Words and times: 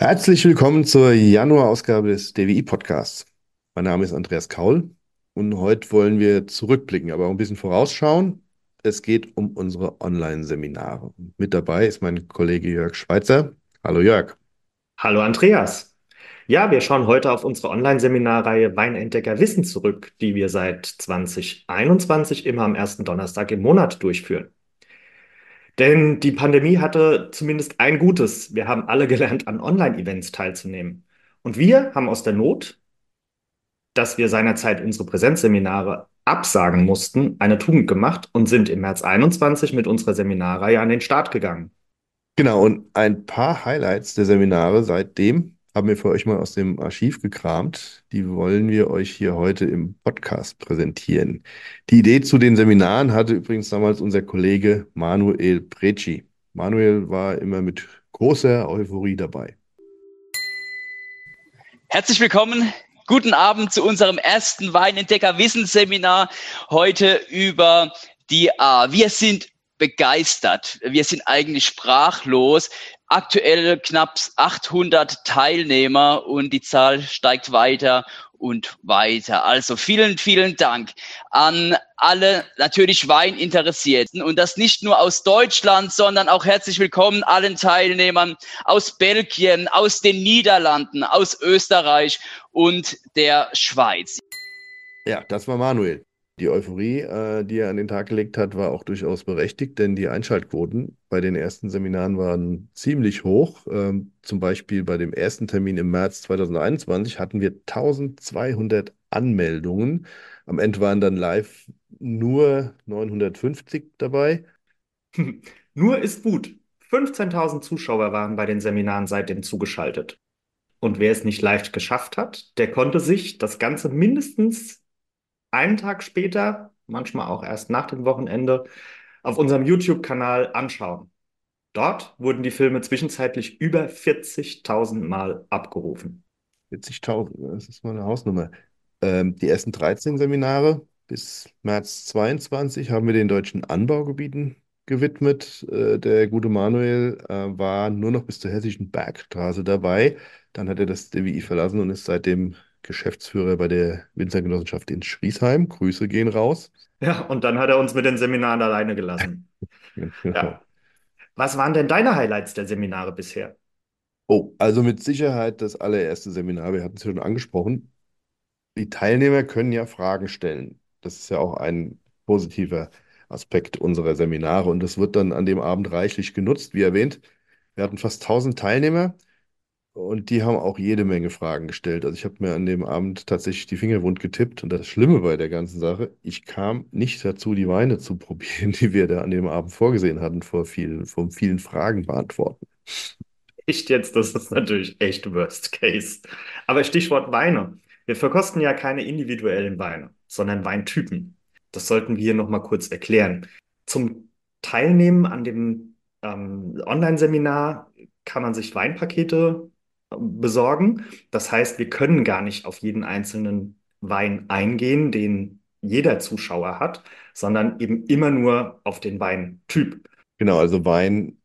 Herzlich 0.00 0.44
willkommen 0.44 0.84
zur 0.84 1.10
Januarausgabe 1.12 2.06
des 2.06 2.32
DWI-Podcasts. 2.32 3.26
Mein 3.74 3.86
Name 3.86 4.04
ist 4.04 4.12
Andreas 4.12 4.48
Kaul 4.48 4.94
und 5.34 5.56
heute 5.56 5.90
wollen 5.90 6.20
wir 6.20 6.46
zurückblicken, 6.46 7.10
aber 7.10 7.26
auch 7.26 7.30
ein 7.30 7.36
bisschen 7.36 7.56
vorausschauen. 7.56 8.44
Es 8.84 9.02
geht 9.02 9.36
um 9.36 9.56
unsere 9.56 10.00
Online-Seminare. 10.00 11.12
Mit 11.36 11.52
dabei 11.52 11.88
ist 11.88 12.00
mein 12.00 12.28
Kollege 12.28 12.70
Jörg 12.70 12.94
Schweitzer. 12.94 13.56
Hallo 13.82 14.00
Jörg. 14.00 14.36
Hallo 15.00 15.20
Andreas. 15.20 15.96
Ja, 16.46 16.70
wir 16.70 16.80
schauen 16.80 17.08
heute 17.08 17.32
auf 17.32 17.42
unsere 17.42 17.70
Online-Seminarreihe 17.70 18.76
Weinentdecker 18.76 19.40
Wissen 19.40 19.64
zurück, 19.64 20.12
die 20.20 20.36
wir 20.36 20.48
seit 20.48 20.86
2021 20.86 22.46
immer 22.46 22.62
am 22.62 22.76
ersten 22.76 23.02
Donnerstag 23.04 23.50
im 23.50 23.62
Monat 23.62 24.00
durchführen. 24.00 24.52
Denn 25.78 26.18
die 26.20 26.32
Pandemie 26.32 26.78
hatte 26.78 27.30
zumindest 27.32 27.78
ein 27.78 27.98
Gutes. 27.98 28.54
Wir 28.54 28.66
haben 28.66 28.88
alle 28.88 29.06
gelernt, 29.06 29.46
an 29.46 29.60
Online-Events 29.60 30.32
teilzunehmen. 30.32 31.04
Und 31.42 31.56
wir 31.56 31.92
haben 31.94 32.08
aus 32.08 32.24
der 32.24 32.32
Not, 32.32 32.78
dass 33.94 34.18
wir 34.18 34.28
seinerzeit 34.28 34.82
unsere 34.82 35.06
Präsenzseminare 35.06 36.08
absagen 36.24 36.84
mussten, 36.84 37.36
eine 37.38 37.58
Tugend 37.58 37.86
gemacht 37.88 38.28
und 38.32 38.48
sind 38.48 38.68
im 38.68 38.80
März 38.80 39.02
21 39.02 39.72
mit 39.72 39.86
unserer 39.86 40.14
Seminarreihe 40.14 40.80
an 40.80 40.88
den 40.88 41.00
Start 41.00 41.30
gegangen. 41.30 41.70
Genau, 42.36 42.64
und 42.64 42.86
ein 42.94 43.26
paar 43.26 43.64
Highlights 43.64 44.14
der 44.14 44.24
Seminare 44.24 44.84
seitdem 44.84 45.57
haben 45.78 45.86
wir 45.86 45.96
für 45.96 46.08
euch 46.08 46.26
mal 46.26 46.38
aus 46.38 46.54
dem 46.54 46.80
Archiv 46.80 47.22
gekramt. 47.22 48.02
Die 48.10 48.28
wollen 48.28 48.68
wir 48.68 48.90
euch 48.90 49.12
hier 49.12 49.36
heute 49.36 49.64
im 49.64 49.94
Podcast 50.02 50.58
präsentieren. 50.58 51.44
Die 51.88 52.00
Idee 52.00 52.20
zu 52.20 52.36
den 52.36 52.56
Seminaren 52.56 53.12
hatte 53.12 53.34
übrigens 53.34 53.68
damals 53.68 54.00
unser 54.00 54.22
Kollege 54.22 54.88
Manuel 54.94 55.60
Preci. 55.60 56.24
Manuel 56.52 57.08
war 57.08 57.38
immer 57.38 57.62
mit 57.62 57.86
großer 58.10 58.68
Euphorie 58.68 59.14
dabei. 59.14 59.56
Herzlich 61.90 62.18
willkommen. 62.18 62.72
Guten 63.06 63.32
Abend 63.32 63.72
zu 63.72 63.84
unserem 63.84 64.18
ersten 64.18 64.74
Weinentdecker 64.74 65.38
Wissensseminar 65.38 66.28
heute 66.70 67.20
über 67.30 67.92
die 68.30 68.50
A. 68.58 68.90
Wir 68.90 69.10
sind 69.10 69.46
begeistert. 69.78 70.80
Wir 70.82 71.04
sind 71.04 71.22
eigentlich 71.26 71.66
sprachlos, 71.66 72.68
aktuell 73.08 73.78
knapp 73.78 74.18
800 74.36 75.24
Teilnehmer 75.24 76.26
und 76.26 76.50
die 76.50 76.60
Zahl 76.60 77.02
steigt 77.02 77.52
weiter 77.52 78.04
und 78.38 78.76
weiter. 78.82 79.44
Also 79.44 79.76
vielen, 79.76 80.18
vielen 80.18 80.56
Dank 80.56 80.92
an 81.30 81.76
alle 81.96 82.44
natürlich 82.56 83.08
Weininteressierten 83.08 84.22
und 84.22 84.38
das 84.38 84.56
nicht 84.56 84.82
nur 84.82 85.00
aus 85.00 85.22
Deutschland, 85.22 85.92
sondern 85.92 86.28
auch 86.28 86.44
herzlich 86.44 86.78
willkommen 86.78 87.24
allen 87.24 87.56
Teilnehmern 87.56 88.36
aus 88.64 88.96
Belgien, 88.96 89.68
aus 89.68 90.00
den 90.00 90.22
Niederlanden, 90.22 91.02
aus 91.02 91.40
Österreich 91.40 92.20
und 92.52 92.96
der 93.16 93.48
Schweiz. 93.52 94.18
Ja, 95.06 95.24
das 95.28 95.48
war 95.48 95.56
Manuel. 95.56 96.04
Die 96.38 96.48
Euphorie, 96.48 97.00
äh, 97.00 97.44
die 97.44 97.58
er 97.58 97.70
an 97.70 97.76
den 97.76 97.88
Tag 97.88 98.08
gelegt 98.08 98.38
hat, 98.38 98.54
war 98.56 98.70
auch 98.70 98.84
durchaus 98.84 99.24
berechtigt, 99.24 99.78
denn 99.78 99.96
die 99.96 100.08
Einschaltquoten 100.08 100.96
bei 101.08 101.20
den 101.20 101.34
ersten 101.34 101.68
Seminaren 101.68 102.16
waren 102.16 102.70
ziemlich 102.74 103.24
hoch. 103.24 103.66
Ähm, 103.70 104.12
zum 104.22 104.38
Beispiel 104.38 104.84
bei 104.84 104.98
dem 104.98 105.12
ersten 105.12 105.48
Termin 105.48 105.76
im 105.78 105.90
März 105.90 106.22
2021 106.22 107.18
hatten 107.18 107.40
wir 107.40 107.50
1200 107.66 108.94
Anmeldungen. 109.10 110.06
Am 110.46 110.60
Ende 110.60 110.80
waren 110.80 111.00
dann 111.00 111.16
live 111.16 111.66
nur 111.98 112.74
950 112.86 113.92
dabei. 113.98 114.44
Nur 115.74 115.98
ist 115.98 116.22
gut. 116.22 116.54
15.000 116.90 117.60
Zuschauer 117.60 118.12
waren 118.12 118.36
bei 118.36 118.46
den 118.46 118.60
Seminaren 118.60 119.06
seitdem 119.06 119.42
zugeschaltet. 119.42 120.18
Und 120.80 120.98
wer 120.98 121.12
es 121.12 121.24
nicht 121.24 121.42
live 121.42 121.72
geschafft 121.72 122.16
hat, 122.16 122.56
der 122.58 122.70
konnte 122.70 123.00
sich 123.00 123.38
das 123.38 123.58
Ganze 123.58 123.88
mindestens 123.88 124.82
einen 125.50 125.76
Tag 125.76 126.02
später, 126.02 126.72
manchmal 126.86 127.28
auch 127.28 127.42
erst 127.44 127.70
nach 127.70 127.86
dem 127.86 128.04
Wochenende, 128.04 128.64
auf 129.22 129.38
unserem 129.38 129.64
YouTube-Kanal 129.64 130.52
anschauen. 130.54 131.10
Dort 131.72 132.14
wurden 132.18 132.42
die 132.42 132.50
Filme 132.50 132.80
zwischenzeitlich 132.80 133.60
über 133.60 133.88
40.000 133.88 135.00
Mal 135.00 135.46
abgerufen. 135.50 136.24
40.000, 136.70 137.54
das 137.54 137.68
ist 137.68 137.84
mal 137.84 137.90
eine 137.90 138.04
Hausnummer. 138.04 138.50
Ähm, 139.00 139.36
die 139.36 139.48
ersten 139.48 139.72
13 139.72 140.18
Seminare 140.18 140.86
bis 141.06 141.48
März 141.62 142.06
22 142.06 142.90
haben 142.90 143.06
wir 143.06 143.14
den 143.14 143.28
deutschen 143.28 143.64
Anbaugebieten 143.64 144.56
gewidmet. 144.86 145.66
Äh, 145.70 145.98
der 145.98 146.28
gute 146.28 146.48
Manuel 146.48 147.18
äh, 147.28 147.58
war 147.58 147.90
nur 147.90 148.10
noch 148.10 148.24
bis 148.24 148.40
zur 148.40 148.50
hessischen 148.50 148.90
Bergstraße 148.90 149.64
dabei. 149.64 150.16
Dann 150.52 150.68
hat 150.68 150.80
er 150.80 150.86
das 150.86 151.10
DWI 151.10 151.40
verlassen 151.40 151.80
und 151.80 151.90
ist 151.90 152.04
seitdem 152.06 152.56
Geschäftsführer 152.82 153.56
bei 153.56 153.68
der 153.68 154.06
Winzergenossenschaft 154.14 154.90
in 154.90 155.02
Schriesheim. 155.02 155.68
Grüße 155.68 156.08
gehen 156.08 156.28
raus. 156.28 156.70
Ja, 157.00 157.20
und 157.20 157.44
dann 157.44 157.58
hat 157.58 157.70
er 157.70 157.78
uns 157.78 157.94
mit 157.94 158.04
den 158.04 158.18
Seminaren 158.18 158.62
alleine 158.62 158.94
gelassen. 158.94 159.48
genau. 160.22 160.34
ja. 160.34 160.62
Was 161.34 161.56
waren 161.56 161.72
denn 161.72 161.88
deine 161.88 162.16
Highlights 162.16 162.54
der 162.54 162.66
Seminare 162.66 163.12
bisher? 163.12 163.56
Oh, 164.26 164.54
also 164.58 164.82
mit 164.82 165.02
Sicherheit 165.02 165.62
das 165.62 165.76
allererste 165.76 166.30
Seminar. 166.30 166.72
Wir 166.72 166.84
hatten 166.84 166.96
es 166.96 167.02
schon 167.02 167.18
angesprochen. 167.18 167.92
Die 168.76 168.90
Teilnehmer 168.90 169.44
können 169.44 169.72
ja 169.72 169.86
Fragen 169.86 170.28
stellen. 170.28 170.80
Das 171.00 171.16
ist 171.16 171.30
ja 171.30 171.38
auch 171.38 171.56
ein 171.56 172.00
positiver 172.26 172.90
Aspekt 173.28 173.78
unserer 173.78 174.16
Seminare 174.16 174.70
und 174.70 174.80
das 174.80 174.98
wird 174.98 175.16
dann 175.16 175.32
an 175.32 175.46
dem 175.46 175.60
Abend 175.60 175.90
reichlich 175.92 176.34
genutzt, 176.34 176.74
wie 176.74 176.82
erwähnt. 176.82 177.20
Wir 177.74 177.84
hatten 177.84 177.98
fast 177.98 178.22
1000 178.22 178.58
Teilnehmer 178.58 179.14
und 179.98 180.30
die 180.30 180.44
haben 180.44 180.56
auch 180.56 180.78
jede 180.78 181.04
Menge 181.04 181.28
Fragen 181.28 181.66
gestellt. 181.66 182.04
Also 182.04 182.16
ich 182.16 182.24
habe 182.24 182.36
mir 182.38 182.54
an 182.54 182.66
dem 182.66 182.84
Abend 182.84 183.26
tatsächlich 183.26 183.66
die 183.66 183.76
Finger 183.76 184.00
wund 184.02 184.20
getippt. 184.20 184.62
Und 184.62 184.70
das 184.70 184.86
Schlimme 184.86 185.20
bei 185.20 185.36
der 185.36 185.48
ganzen 185.48 185.80
Sache, 185.80 186.12
ich 186.22 186.44
kam 186.44 186.86
nicht 186.92 187.24
dazu, 187.24 187.52
die 187.52 187.66
Weine 187.66 187.98
zu 187.98 188.16
probieren, 188.16 188.70
die 188.70 188.92
wir 188.92 189.08
da 189.08 189.22
an 189.22 189.32
dem 189.32 189.48
Abend 189.48 189.72
vorgesehen 189.72 190.20
hatten, 190.20 190.42
vor 190.42 190.66
vielen, 190.66 191.04
vor 191.06 191.30
vielen 191.32 191.58
Fragen 191.58 192.06
beantworten. 192.06 192.64
Echt 193.66 193.90
jetzt, 193.90 194.14
das 194.14 194.30
ist 194.30 194.52
natürlich 194.52 194.96
echt 195.00 195.30
Worst 195.34 195.72
Case. 195.72 196.20
Aber 196.68 196.84
Stichwort 196.84 197.32
Weine. 197.32 197.76
Wir 198.06 198.14
verkosten 198.14 198.62
ja 198.62 198.74
keine 198.74 199.04
individuellen 199.04 199.78
Weine, 199.80 200.10
sondern 200.28 200.64
Weintypen. 200.64 201.36
Das 201.72 201.88
sollten 201.88 202.16
wir 202.16 202.22
hier 202.22 202.34
nochmal 202.34 202.62
kurz 202.62 202.88
erklären. 202.88 203.48
Zum 203.84 204.30
Teilnehmen 204.62 205.26
an 205.26 205.42
dem 205.42 205.96
ähm, 206.22 206.80
Online-Seminar 206.86 207.92
kann 208.24 208.42
man 208.42 208.54
sich 208.54 208.74
Weinpakete 208.74 209.70
besorgen. 210.16 211.04
Das 211.30 211.52
heißt, 211.52 211.78
wir 211.78 211.90
können 211.90 212.24
gar 212.24 212.42
nicht 212.42 212.64
auf 212.64 212.78
jeden 212.78 213.04
einzelnen 213.04 213.78
Wein 214.00 214.44
eingehen, 214.48 215.12
den 215.12 215.62
jeder 215.80 216.18
Zuschauer 216.18 216.80
hat, 216.80 217.02
sondern 217.34 217.78
eben 217.80 218.04
immer 218.06 218.30
nur 218.30 218.80
auf 218.84 219.00
den 219.00 219.20
Weintyp. 219.20 220.08
Genau, 220.38 220.58
also 220.58 220.84
Weintypen 220.84 221.36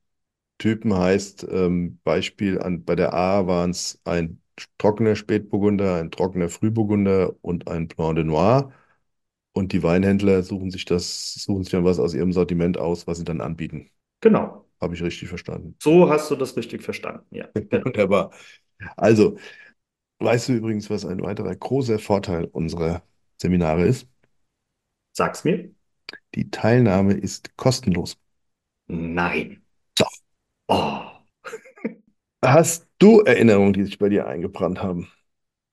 heißt 0.95 1.45
ähm, 1.49 1.99
Beispiel 2.03 2.59
an, 2.61 2.83
bei 2.85 2.95
der 2.95 3.13
A 3.13 3.47
waren 3.47 3.71
es 3.71 3.99
ein 4.05 4.41
trockener 4.77 5.15
Spätburgunder, 5.15 5.95
ein 5.97 6.11
trockener 6.11 6.49
Frühburgunder 6.49 7.35
und 7.41 7.67
ein 7.67 7.87
Blanc 7.87 8.15
de 8.15 8.23
Noir. 8.23 8.71
Und 9.53 9.73
die 9.73 9.83
Weinhändler 9.83 10.43
suchen 10.43 10.71
sich 10.71 10.85
das, 10.85 11.35
suchen 11.35 11.63
sich 11.63 11.71
dann 11.71 11.85
was 11.85 11.99
aus 11.99 12.13
ihrem 12.15 12.33
Sortiment 12.33 12.77
aus, 12.79 13.07
was 13.07 13.19
sie 13.19 13.25
dann 13.25 13.41
anbieten. 13.41 13.91
Genau. 14.21 14.62
Habe 14.83 14.95
ich 14.95 15.01
richtig 15.01 15.29
verstanden? 15.29 15.77
So 15.81 16.09
hast 16.09 16.29
du 16.29 16.35
das 16.35 16.57
richtig 16.57 16.83
verstanden, 16.83 17.25
ja. 17.31 17.47
Wunderbar. 17.55 18.31
Also, 18.97 19.37
weißt 20.19 20.49
du 20.49 20.53
übrigens, 20.53 20.89
was 20.89 21.05
ein 21.05 21.21
weiterer 21.21 21.55
großer 21.55 21.99
Vorteil 21.99 22.45
unserer 22.45 23.03
Seminare 23.41 23.85
ist? 23.85 24.07
Sag's 25.13 25.45
mir. 25.45 25.69
Die 26.35 26.51
Teilnahme 26.51 27.13
ist 27.13 27.55
kostenlos. 27.55 28.17
Nein. 28.87 29.63
Doch. 29.95 30.11
Oh. 30.67 31.01
Hast 32.43 32.87
du 32.99 33.21
Erinnerungen, 33.21 33.73
die 33.73 33.83
sich 33.83 33.97
bei 33.97 34.09
dir 34.09 34.27
eingebrannt 34.27 34.83
haben? 34.83 35.09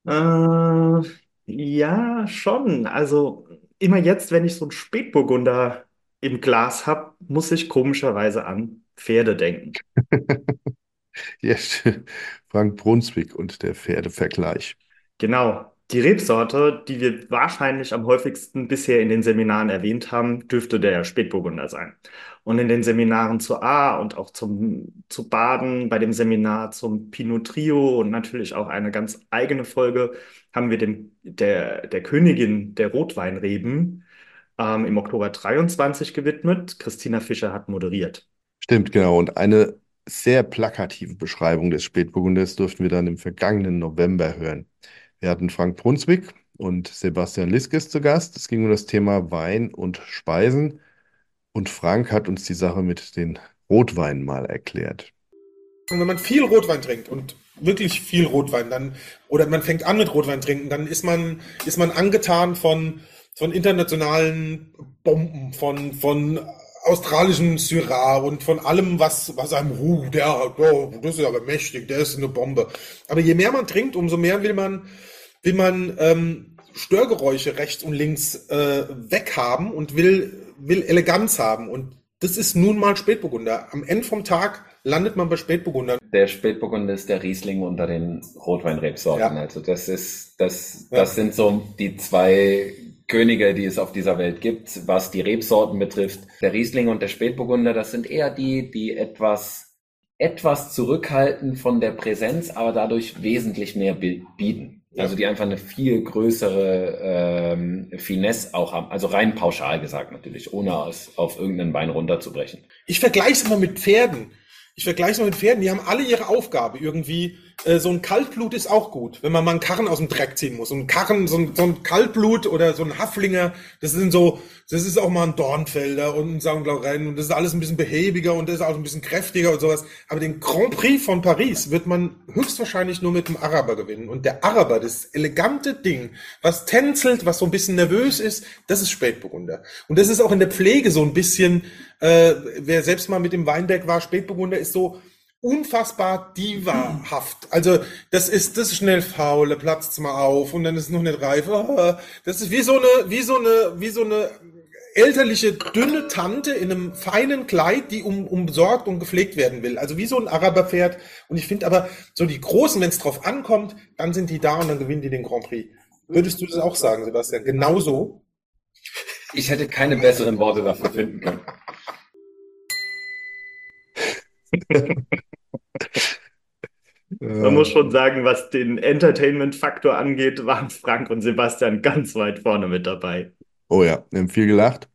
Äh, 0.06 1.02
ja, 1.46 2.26
schon. 2.26 2.86
Also 2.86 3.48
immer 3.78 3.98
jetzt, 3.98 4.30
wenn 4.32 4.44
ich 4.44 4.54
so 4.54 4.66
einen 4.66 4.72
Spätburgunder 4.72 5.84
im 6.20 6.40
Glas 6.40 6.86
habe, 6.86 7.14
muss 7.20 7.50
ich 7.52 7.68
komischerweise 7.68 8.44
an 8.46 8.84
Pferde 9.00 9.34
denken. 9.36 9.72
ja, 11.40 11.56
Frank 12.48 12.76
Brunswick 12.76 13.34
und 13.34 13.62
der 13.62 13.74
Pferdevergleich. 13.74 14.76
Genau. 15.18 15.66
Die 15.90 16.00
Rebsorte, 16.00 16.84
die 16.86 17.00
wir 17.00 17.28
wahrscheinlich 17.32 17.92
am 17.92 18.06
häufigsten 18.06 18.68
bisher 18.68 19.00
in 19.00 19.08
den 19.08 19.24
Seminaren 19.24 19.70
erwähnt 19.70 20.12
haben, 20.12 20.46
dürfte 20.46 20.78
der 20.78 21.02
Spätburgunder 21.02 21.68
sein. 21.68 21.96
Und 22.44 22.60
in 22.60 22.68
den 22.68 22.84
Seminaren 22.84 23.40
zu 23.40 23.60
A 23.60 23.96
und 23.98 24.16
auch 24.16 24.30
zum, 24.30 25.04
zu 25.08 25.28
Baden, 25.28 25.88
bei 25.88 25.98
dem 25.98 26.12
Seminar 26.12 26.70
zum 26.70 27.10
Pinot 27.10 27.48
Trio 27.48 27.98
und 28.00 28.10
natürlich 28.10 28.54
auch 28.54 28.68
eine 28.68 28.92
ganz 28.92 29.20
eigene 29.30 29.64
Folge 29.64 30.12
haben 30.54 30.70
wir 30.70 30.78
dem, 30.78 31.16
der, 31.22 31.88
der 31.88 32.02
Königin 32.04 32.74
der 32.76 32.92
Rotweinreben 32.92 34.04
ähm, 34.58 34.84
im 34.86 34.96
Oktober 34.96 35.30
23 35.30 36.14
gewidmet. 36.14 36.78
Christina 36.78 37.18
Fischer 37.20 37.52
hat 37.52 37.68
moderiert. 37.68 38.28
Stimmt, 38.70 38.92
genau. 38.92 39.18
Und 39.18 39.36
eine 39.36 39.80
sehr 40.08 40.44
plakative 40.44 41.16
Beschreibung 41.16 41.72
des 41.72 41.82
Spätburgunders 41.82 42.54
durften 42.54 42.84
wir 42.84 42.88
dann 42.88 43.08
im 43.08 43.18
vergangenen 43.18 43.80
November 43.80 44.36
hören. 44.36 44.66
Wir 45.18 45.28
hatten 45.28 45.50
Frank 45.50 45.76
Brunswick 45.76 46.32
und 46.56 46.86
Sebastian 46.86 47.50
Liskes 47.50 47.88
zu 47.88 48.00
Gast. 48.00 48.36
Es 48.36 48.46
ging 48.46 48.62
um 48.62 48.70
das 48.70 48.86
Thema 48.86 49.32
Wein 49.32 49.74
und 49.74 50.00
Speisen. 50.06 50.78
Und 51.50 51.68
Frank 51.68 52.12
hat 52.12 52.28
uns 52.28 52.44
die 52.44 52.54
Sache 52.54 52.80
mit 52.84 53.16
den 53.16 53.40
Rotweinen 53.68 54.24
mal 54.24 54.46
erklärt. 54.46 55.12
wenn 55.88 56.06
man 56.06 56.18
viel 56.18 56.44
Rotwein 56.44 56.80
trinkt 56.80 57.08
und 57.08 57.34
wirklich 57.56 58.00
viel 58.00 58.26
Rotwein, 58.26 58.70
dann, 58.70 58.94
oder 59.26 59.48
man 59.48 59.62
fängt 59.62 59.82
an 59.82 59.96
mit 59.96 60.14
Rotwein 60.14 60.40
trinken, 60.40 60.68
dann 60.68 60.86
ist 60.86 61.02
man, 61.02 61.40
ist 61.66 61.76
man 61.76 61.90
angetan 61.90 62.54
von, 62.54 63.00
von 63.34 63.50
internationalen 63.50 64.72
Bomben, 65.02 65.54
von, 65.54 65.92
von 65.92 66.38
australischen 66.82 67.58
Syrah 67.58 68.18
und 68.18 68.42
von 68.42 68.58
allem, 68.58 68.98
was, 68.98 69.36
was 69.36 69.52
einem, 69.52 69.78
uh, 69.78 70.08
der, 70.10 70.58
oh, 70.58 70.92
das 71.02 71.18
ist 71.18 71.24
aber 71.24 71.42
mächtig, 71.42 71.88
der 71.88 71.98
ist 71.98 72.16
eine 72.16 72.28
Bombe. 72.28 72.68
Aber 73.08 73.20
je 73.20 73.34
mehr 73.34 73.52
man 73.52 73.66
trinkt, 73.66 73.96
umso 73.96 74.16
mehr 74.16 74.42
will 74.42 74.54
man, 74.54 74.88
will 75.42 75.54
man 75.54 75.96
ähm, 75.98 76.56
Störgeräusche 76.72 77.58
rechts 77.58 77.82
und 77.82 77.92
links 77.92 78.48
äh, 78.48 78.84
weghaben 78.88 79.72
und 79.72 79.96
will, 79.96 80.54
will 80.58 80.82
Eleganz 80.82 81.38
haben. 81.38 81.68
Und 81.68 81.96
das 82.20 82.36
ist 82.36 82.54
nun 82.54 82.78
mal 82.78 82.96
Spätburgunder. 82.96 83.72
Am 83.72 83.82
Ende 83.84 84.04
vom 84.04 84.24
Tag 84.24 84.64
landet 84.82 85.16
man 85.16 85.28
bei 85.28 85.36
Spätburgunder. 85.36 85.98
Der 86.12 86.26
Spätburgunder 86.26 86.94
ist 86.94 87.08
der 87.08 87.22
Riesling 87.22 87.62
unter 87.62 87.86
den 87.86 88.22
Rotweinrebsorten. 88.46 89.36
Ja. 89.36 89.42
Also 89.42 89.60
das 89.60 89.88
ist, 89.88 90.34
das, 90.38 90.88
das 90.90 90.90
ja. 90.90 91.06
sind 91.06 91.34
so 91.34 91.62
die 91.78 91.96
zwei 91.96 92.74
Könige, 93.10 93.52
die 93.52 93.64
es 93.64 93.78
auf 93.78 93.92
dieser 93.92 94.16
Welt 94.16 94.40
gibt, 94.40 94.86
was 94.86 95.10
die 95.10 95.20
Rebsorten 95.20 95.78
betrifft. 95.78 96.20
Der 96.40 96.52
Riesling 96.52 96.88
und 96.88 97.02
der 97.02 97.08
Spätburgunder, 97.08 97.74
das 97.74 97.90
sind 97.90 98.08
eher 98.08 98.30
die, 98.30 98.70
die 98.70 98.96
etwas, 98.96 99.76
etwas 100.16 100.72
zurückhalten 100.72 101.56
von 101.56 101.80
der 101.80 101.90
Präsenz, 101.90 102.50
aber 102.50 102.72
dadurch 102.72 103.22
wesentlich 103.22 103.76
mehr 103.76 103.94
bieten. 103.94 104.80
Also 104.96 105.14
die 105.14 105.26
einfach 105.26 105.44
eine 105.44 105.56
viel 105.56 106.02
größere 106.02 106.98
ähm, 107.02 107.90
Finesse 107.98 108.54
auch 108.54 108.72
haben. 108.72 108.90
Also 108.90 109.08
rein 109.08 109.34
pauschal 109.34 109.80
gesagt 109.80 110.10
natürlich, 110.10 110.52
ohne 110.52 110.88
es 110.88 111.12
auf 111.16 111.38
irgendeinen 111.38 111.72
Bein 111.72 111.90
runterzubrechen. 111.90 112.64
Ich 112.86 112.98
vergleiche 112.98 113.32
es 113.32 113.42
immer 113.44 113.56
mit 113.56 113.78
Pferden. 113.78 114.32
Ich 114.74 114.84
vergleiche 114.84 115.12
es 115.12 115.18
mal 115.18 115.26
mit 115.26 115.36
Pferden. 115.36 115.62
Die 115.62 115.70
haben 115.70 115.80
alle 115.86 116.02
ihre 116.02 116.28
Aufgabe 116.28 116.78
irgendwie 116.78 117.38
so 117.64 117.90
ein 117.90 118.00
Kaltblut 118.00 118.54
ist 118.54 118.70
auch 118.70 118.90
gut, 118.90 119.22
wenn 119.22 119.32
man 119.32 119.44
mal 119.44 119.50
einen 119.50 119.60
Karren 119.60 119.86
aus 119.86 119.98
dem 119.98 120.08
Dreck 120.08 120.38
ziehen 120.38 120.56
muss. 120.56 120.70
Und 120.70 120.86
Karren, 120.86 121.28
so 121.28 121.36
ein, 121.36 121.54
so 121.54 121.62
ein 121.64 121.82
Kaltblut 121.82 122.46
oder 122.46 122.72
so 122.72 122.84
ein 122.84 122.98
Haflinger, 122.98 123.52
das 123.80 123.92
sind 123.92 124.12
so, 124.12 124.40
das 124.70 124.86
ist 124.86 124.98
auch 124.98 125.10
mal 125.10 125.24
ein 125.24 125.36
Dornfelder 125.36 126.14
und 126.14 126.36
ein 126.36 126.40
St. 126.40 126.64
Laurent 126.64 127.08
und 127.08 127.16
das 127.16 127.26
ist 127.26 127.32
alles 127.32 127.52
ein 127.52 127.60
bisschen 127.60 127.76
behäbiger 127.76 128.32
und 128.34 128.48
das 128.48 128.56
ist 128.56 128.62
auch 128.62 128.74
ein 128.74 128.82
bisschen 128.82 129.02
kräftiger 129.02 129.52
und 129.52 129.60
sowas. 129.60 129.84
Aber 130.08 130.20
den 130.20 130.40
Grand 130.40 130.70
Prix 130.76 131.04
von 131.04 131.20
Paris 131.20 131.70
wird 131.70 131.86
man 131.86 132.16
höchstwahrscheinlich 132.32 133.02
nur 133.02 133.12
mit 133.12 133.28
dem 133.28 133.36
Araber 133.36 133.76
gewinnen. 133.76 134.08
Und 134.08 134.24
der 134.24 134.42
Araber, 134.42 134.80
das 134.80 135.04
elegante 135.06 135.74
Ding, 135.74 136.10
was 136.40 136.64
tänzelt, 136.64 137.26
was 137.26 137.38
so 137.38 137.44
ein 137.44 137.50
bisschen 137.50 137.76
nervös 137.76 138.20
ist, 138.20 138.44
das 138.68 138.80
ist 138.80 138.90
Spätburgunder. 138.90 139.62
Und 139.88 139.98
das 139.98 140.08
ist 140.08 140.20
auch 140.20 140.32
in 140.32 140.38
der 140.38 140.50
Pflege 140.50 140.90
so 140.90 141.02
ein 141.02 141.12
bisschen, 141.12 141.62
äh, 142.00 142.34
wer 142.58 142.82
selbst 142.82 143.10
mal 143.10 143.20
mit 143.20 143.34
dem 143.34 143.44
Weinberg 143.44 143.86
war, 143.86 144.00
Spätburgunder 144.00 144.56
ist 144.56 144.72
so, 144.72 145.00
unfassbar 145.40 146.34
divahaft. 146.36 147.48
Also 147.50 147.78
das 148.10 148.28
ist 148.28 148.56
das 148.56 148.68
ist 148.68 148.76
schnell 148.76 149.02
faul, 149.02 149.56
platzt 149.56 149.98
mal 150.00 150.22
auf 150.22 150.52
und 150.52 150.64
dann 150.64 150.76
ist 150.76 150.90
noch 150.90 151.02
nicht 151.02 151.20
reif. 151.20 151.46
Das 152.24 152.40
ist 152.40 152.50
wie 152.50 152.62
so 152.62 152.78
eine 152.78 153.10
wie 153.10 153.22
so 153.22 153.38
eine 153.38 153.80
wie 153.80 153.88
so 153.88 154.04
eine 154.04 154.30
elterliche 154.94 155.52
dünne 155.52 156.08
Tante 156.08 156.52
in 156.52 156.70
einem 156.70 156.94
feinen 156.94 157.46
Kleid, 157.46 157.90
die 157.90 158.02
um, 158.02 158.26
umsorgt 158.26 158.88
und 158.88 158.98
gepflegt 158.98 159.36
werden 159.36 159.62
will. 159.62 159.78
Also 159.78 159.96
wie 159.96 160.06
so 160.06 160.18
ein 160.18 160.28
Araberpferd. 160.28 160.98
Und 161.28 161.36
ich 161.36 161.46
finde 161.46 161.66
aber 161.66 161.88
so 162.14 162.26
die 162.26 162.40
großen, 162.40 162.80
wenn 162.80 162.88
es 162.88 162.98
drauf 162.98 163.24
ankommt, 163.24 163.76
dann 163.96 164.12
sind 164.12 164.30
die 164.30 164.40
da 164.40 164.56
und 164.56 164.68
dann 164.68 164.78
gewinnen 164.78 165.02
die 165.02 165.10
den 165.10 165.22
Grand 165.22 165.44
Prix. 165.44 165.70
Würdest 166.08 166.40
du 166.40 166.46
das 166.46 166.56
auch 166.56 166.74
sagen, 166.74 167.04
Sebastian? 167.04 167.44
Genauso? 167.44 168.24
Ich 169.32 169.48
hätte 169.48 169.68
keine 169.68 169.96
besseren 169.96 170.38
Worte 170.38 170.62
dafür 170.62 170.90
finden 170.90 171.20
können. 171.20 171.40
Man 177.20 177.54
muss 177.54 177.68
schon 177.70 177.90
sagen, 177.90 178.24
was 178.24 178.50
den 178.50 178.78
Entertainment-Faktor 178.78 179.96
angeht, 179.96 180.46
waren 180.46 180.70
Frank 180.70 181.10
und 181.10 181.22
Sebastian 181.22 181.82
ganz 181.82 182.14
weit 182.14 182.38
vorne 182.38 182.68
mit 182.68 182.86
dabei. 182.86 183.32
Oh 183.68 183.82
ja, 183.82 184.04
wir 184.10 184.20
haben 184.20 184.28
viel 184.28 184.46
gelacht. 184.46 184.88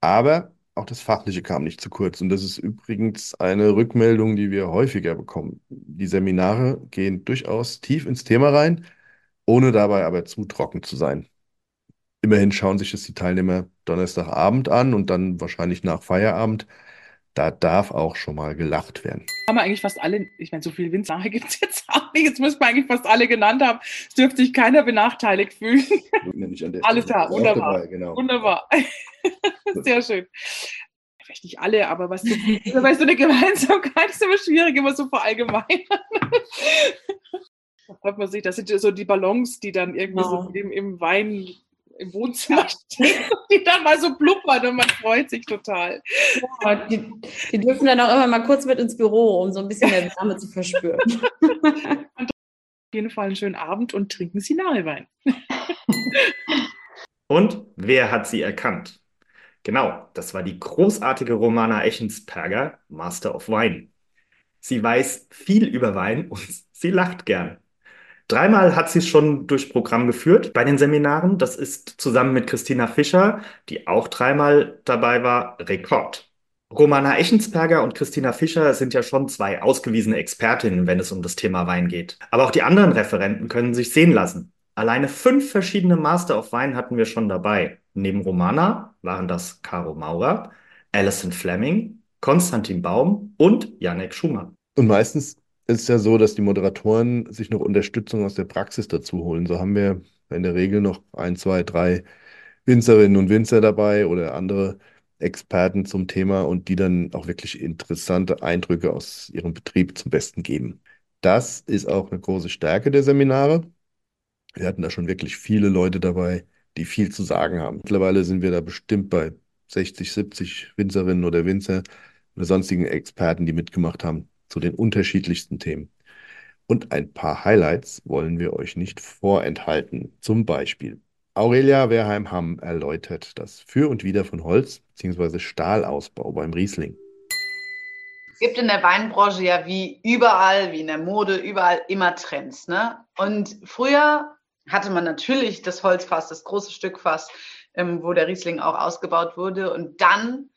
Aber 0.00 0.52
auch 0.74 0.86
das 0.86 1.00
Fachliche 1.00 1.42
kam 1.42 1.64
nicht 1.64 1.80
zu 1.80 1.90
kurz. 1.90 2.20
Und 2.20 2.30
das 2.30 2.42
ist 2.44 2.58
übrigens 2.58 3.34
eine 3.34 3.74
Rückmeldung, 3.74 4.36
die 4.36 4.50
wir 4.50 4.68
häufiger 4.68 5.14
bekommen. 5.14 5.60
Die 5.68 6.06
Seminare 6.06 6.80
gehen 6.90 7.24
durchaus 7.24 7.80
tief 7.80 8.06
ins 8.06 8.24
Thema 8.24 8.50
rein, 8.50 8.86
ohne 9.46 9.72
dabei 9.72 10.04
aber 10.04 10.24
zu 10.24 10.44
trocken 10.46 10.82
zu 10.82 10.96
sein. 10.96 11.28
Immerhin 12.22 12.52
schauen 12.52 12.78
sich 12.78 12.92
das 12.92 13.04
die 13.04 13.14
Teilnehmer 13.14 13.68
Donnerstagabend 13.84 14.68
an 14.68 14.94
und 14.94 15.10
dann 15.10 15.40
wahrscheinlich 15.40 15.84
nach 15.84 16.02
Feierabend 16.02 16.66
da 17.34 17.50
darf 17.50 17.90
auch 17.90 18.16
schon 18.16 18.34
mal 18.34 18.54
gelacht 18.56 19.04
werden. 19.04 19.26
Haben 19.48 19.56
wir 19.56 19.62
eigentlich 19.62 19.80
fast 19.80 20.00
alle, 20.00 20.28
ich 20.38 20.52
meine, 20.52 20.62
so 20.62 20.70
viele 20.70 20.92
Winzer 20.92 21.18
gibt 21.24 21.48
es 21.48 21.60
jetzt 21.60 21.84
auch 21.88 22.12
nicht, 22.12 22.24
jetzt 22.24 22.40
müssen 22.40 22.60
wir 22.60 22.66
eigentlich 22.66 22.86
fast 22.86 23.06
alle 23.06 23.28
genannt 23.28 23.62
haben. 23.62 23.78
Es 23.82 24.14
dürfte 24.14 24.38
sich 24.38 24.52
keiner 24.52 24.82
benachteiligt 24.82 25.54
fühlen. 25.54 25.84
Alles 26.82 27.06
klar, 27.06 27.30
wunderbar. 27.30 27.74
Dabei, 27.74 27.86
genau. 27.86 28.16
Wunderbar. 28.16 28.68
Sehr 29.74 30.02
schön. 30.02 30.26
Vielleicht 31.22 31.44
nicht 31.44 31.60
alle, 31.60 31.86
aber 31.86 32.10
was 32.10 32.22
so, 32.22 32.34
weil 32.82 32.96
so 32.96 33.02
eine 33.02 33.14
Gemeinsamkeit 33.14 34.10
ist 34.10 34.20
immer 34.20 34.36
schwierig, 34.36 34.76
immer 34.76 34.96
so 34.96 35.06
verallgemeinern. 35.06 35.64
Da 37.86 37.94
freut 38.00 38.18
man 38.18 38.28
sich, 38.28 38.42
das 38.42 38.56
sind 38.56 38.68
so 38.68 38.90
die 38.90 39.04
Ballons, 39.04 39.60
die 39.60 39.70
dann 39.70 39.94
irgendwie 39.94 40.24
ja. 40.24 40.28
so 40.28 40.50
im, 40.52 40.72
im 40.72 41.00
Wein 41.00 41.48
im 42.00 42.12
Wohnzimmer 42.12 42.66
stehen 42.68 43.24
die 43.50 43.62
dann 43.64 43.82
mal 43.82 44.00
so 44.00 44.16
blubbern 44.16 44.66
und 44.66 44.76
man 44.76 44.88
freut 44.88 45.30
sich 45.30 45.44
total. 45.44 46.02
Ja, 46.62 46.86
die, 46.86 47.10
die, 47.52 47.58
dürfen 47.58 47.86
dann 47.86 48.00
auch 48.00 48.12
immer 48.12 48.26
mal 48.26 48.44
kurz 48.44 48.64
mit 48.64 48.78
ins 48.78 48.96
Büro, 48.96 49.42
um 49.42 49.52
so 49.52 49.60
ein 49.60 49.68
bisschen 49.68 49.90
mehr 49.90 50.10
Wärme 50.16 50.36
zu 50.36 50.48
verspüren. 50.48 50.98
Auf 52.14 52.94
jeden 52.94 53.10
Fall 53.10 53.26
einen 53.26 53.36
schönen 53.36 53.54
Abend 53.54 53.94
und 53.94 54.10
trinken 54.10 54.40
Sie 54.40 54.54
Nahewein. 54.54 55.06
und 57.28 57.62
wer 57.76 58.10
hat 58.10 58.26
sie 58.26 58.42
erkannt? 58.42 59.00
Genau, 59.62 60.08
das 60.14 60.34
war 60.34 60.42
die 60.42 60.58
großartige 60.58 61.34
Romana 61.34 61.84
Echensperger, 61.84 62.78
Master 62.88 63.34
of 63.34 63.48
Wine. 63.48 63.88
Sie 64.58 64.82
weiß 64.82 65.28
viel 65.30 65.66
über 65.66 65.94
Wein 65.94 66.28
und 66.28 66.46
sie 66.72 66.90
lacht 66.90 67.26
gern. 67.26 67.58
Dreimal 68.30 68.76
hat 68.76 68.88
sie 68.88 69.00
es 69.00 69.08
schon 69.08 69.48
durchs 69.48 69.68
Programm 69.68 70.06
geführt 70.06 70.52
bei 70.52 70.62
den 70.62 70.78
Seminaren. 70.78 71.36
Das 71.36 71.56
ist 71.56 72.00
zusammen 72.00 72.32
mit 72.32 72.46
Christina 72.46 72.86
Fischer, 72.86 73.40
die 73.68 73.88
auch 73.88 74.06
dreimal 74.06 74.78
dabei 74.84 75.24
war, 75.24 75.58
Rekord. 75.58 76.30
Romana 76.72 77.18
Echensperger 77.18 77.82
und 77.82 77.96
Christina 77.96 78.32
Fischer 78.32 78.72
sind 78.74 78.94
ja 78.94 79.02
schon 79.02 79.28
zwei 79.28 79.60
ausgewiesene 79.60 80.16
Expertinnen, 80.16 80.86
wenn 80.86 81.00
es 81.00 81.10
um 81.10 81.22
das 81.22 81.34
Thema 81.34 81.66
Wein 81.66 81.88
geht. 81.88 82.18
Aber 82.30 82.44
auch 82.44 82.52
die 82.52 82.62
anderen 82.62 82.92
Referenten 82.92 83.48
können 83.48 83.74
sich 83.74 83.92
sehen 83.92 84.12
lassen. 84.12 84.52
Alleine 84.76 85.08
fünf 85.08 85.50
verschiedene 85.50 85.96
Master 85.96 86.38
of 86.38 86.52
Wein 86.52 86.76
hatten 86.76 86.96
wir 86.96 87.06
schon 87.06 87.28
dabei. 87.28 87.78
Neben 87.94 88.20
Romana 88.20 88.94
waren 89.02 89.26
das 89.26 89.60
Caro 89.62 89.96
Maurer, 89.96 90.52
Alison 90.92 91.32
Fleming, 91.32 92.04
Konstantin 92.20 92.80
Baum 92.80 93.34
und 93.38 93.72
Janek 93.80 94.14
Schumann. 94.14 94.54
Und 94.78 94.86
meistens 94.86 95.36
ist 95.70 95.88
ja 95.88 95.98
so, 95.98 96.18
dass 96.18 96.34
die 96.34 96.42
Moderatoren 96.42 97.32
sich 97.32 97.50
noch 97.50 97.60
Unterstützung 97.60 98.24
aus 98.24 98.34
der 98.34 98.44
Praxis 98.44 98.88
dazu 98.88 99.18
holen. 99.24 99.46
So 99.46 99.58
haben 99.58 99.74
wir 99.74 100.02
in 100.30 100.42
der 100.42 100.54
Regel 100.54 100.80
noch 100.80 101.02
ein, 101.12 101.36
zwei, 101.36 101.62
drei 101.62 102.04
Winzerinnen 102.66 103.16
und 103.16 103.28
Winzer 103.30 103.60
dabei 103.60 104.06
oder 104.06 104.34
andere 104.34 104.78
Experten 105.18 105.86
zum 105.86 106.08
Thema 106.08 106.42
und 106.42 106.68
die 106.68 106.76
dann 106.76 107.12
auch 107.14 107.26
wirklich 107.26 107.60
interessante 107.60 108.42
Eindrücke 108.42 108.92
aus 108.92 109.30
ihrem 109.30 109.54
Betrieb 109.54 109.98
zum 109.98 110.10
Besten 110.10 110.42
geben. 110.42 110.82
Das 111.22 111.60
ist 111.62 111.86
auch 111.88 112.10
eine 112.10 112.20
große 112.20 112.48
Stärke 112.48 112.90
der 112.90 113.02
Seminare. 113.02 113.70
Wir 114.54 114.66
hatten 114.68 114.82
da 114.82 114.90
schon 114.90 115.08
wirklich 115.08 115.38
viele 115.38 115.70
Leute 115.70 116.00
dabei, 116.00 116.46
die 116.78 116.86
viel 116.86 117.10
zu 117.12 117.24
sagen 117.24 117.60
haben. 117.60 117.78
Mittlerweile 117.78 118.24
sind 118.24 118.42
wir 118.42 118.52
da 118.52 118.62
bestimmt 118.62 119.10
bei 119.10 119.32
60, 119.68 120.12
70 120.12 120.72
Winzerinnen 120.78 121.24
oder 121.26 121.46
Winzer 121.46 121.84
oder 122.36 122.46
sonstigen 122.46 122.86
Experten, 122.86 123.46
die 123.46 123.54
mitgemacht 123.54 124.04
haben 124.04 124.29
zu 124.50 124.60
den 124.60 124.74
unterschiedlichsten 124.74 125.58
Themen. 125.58 125.90
Und 126.66 126.92
ein 126.92 127.12
paar 127.12 127.44
Highlights 127.44 128.02
wollen 128.04 128.38
wir 128.38 128.52
euch 128.52 128.76
nicht 128.76 129.00
vorenthalten. 129.00 130.12
Zum 130.20 130.44
Beispiel 130.44 131.00
Aurelia 131.34 131.88
Werheim-Hamm 131.88 132.58
erläutert 132.58 133.38
das 133.38 133.60
Für 133.60 133.88
und 133.88 134.04
Wider 134.04 134.24
von 134.24 134.44
Holz 134.44 134.80
bzw. 134.80 135.38
Stahlausbau 135.38 136.32
beim 136.32 136.52
Riesling. 136.52 136.96
Es 138.34 138.40
gibt 138.40 138.58
in 138.58 138.66
der 138.66 138.82
Weinbranche 138.82 139.44
ja 139.44 139.64
wie 139.64 140.00
überall, 140.02 140.72
wie 140.72 140.80
in 140.80 140.88
der 140.88 140.98
Mode, 140.98 141.36
überall 141.36 141.80
immer 141.88 142.14
Trends. 142.14 142.68
Ne? 142.68 142.98
Und 143.16 143.56
früher 143.64 144.36
hatte 144.68 144.90
man 144.90 145.04
natürlich 145.04 145.62
das 145.62 145.82
Holzfass, 145.82 146.28
das 146.28 146.44
große 146.44 146.72
Stückfass, 146.72 147.28
ähm, 147.74 148.02
wo 148.02 148.12
der 148.12 148.26
Riesling 148.26 148.60
auch 148.60 148.78
ausgebaut 148.78 149.36
wurde. 149.36 149.72
Und 149.72 150.00
dann 150.00 150.49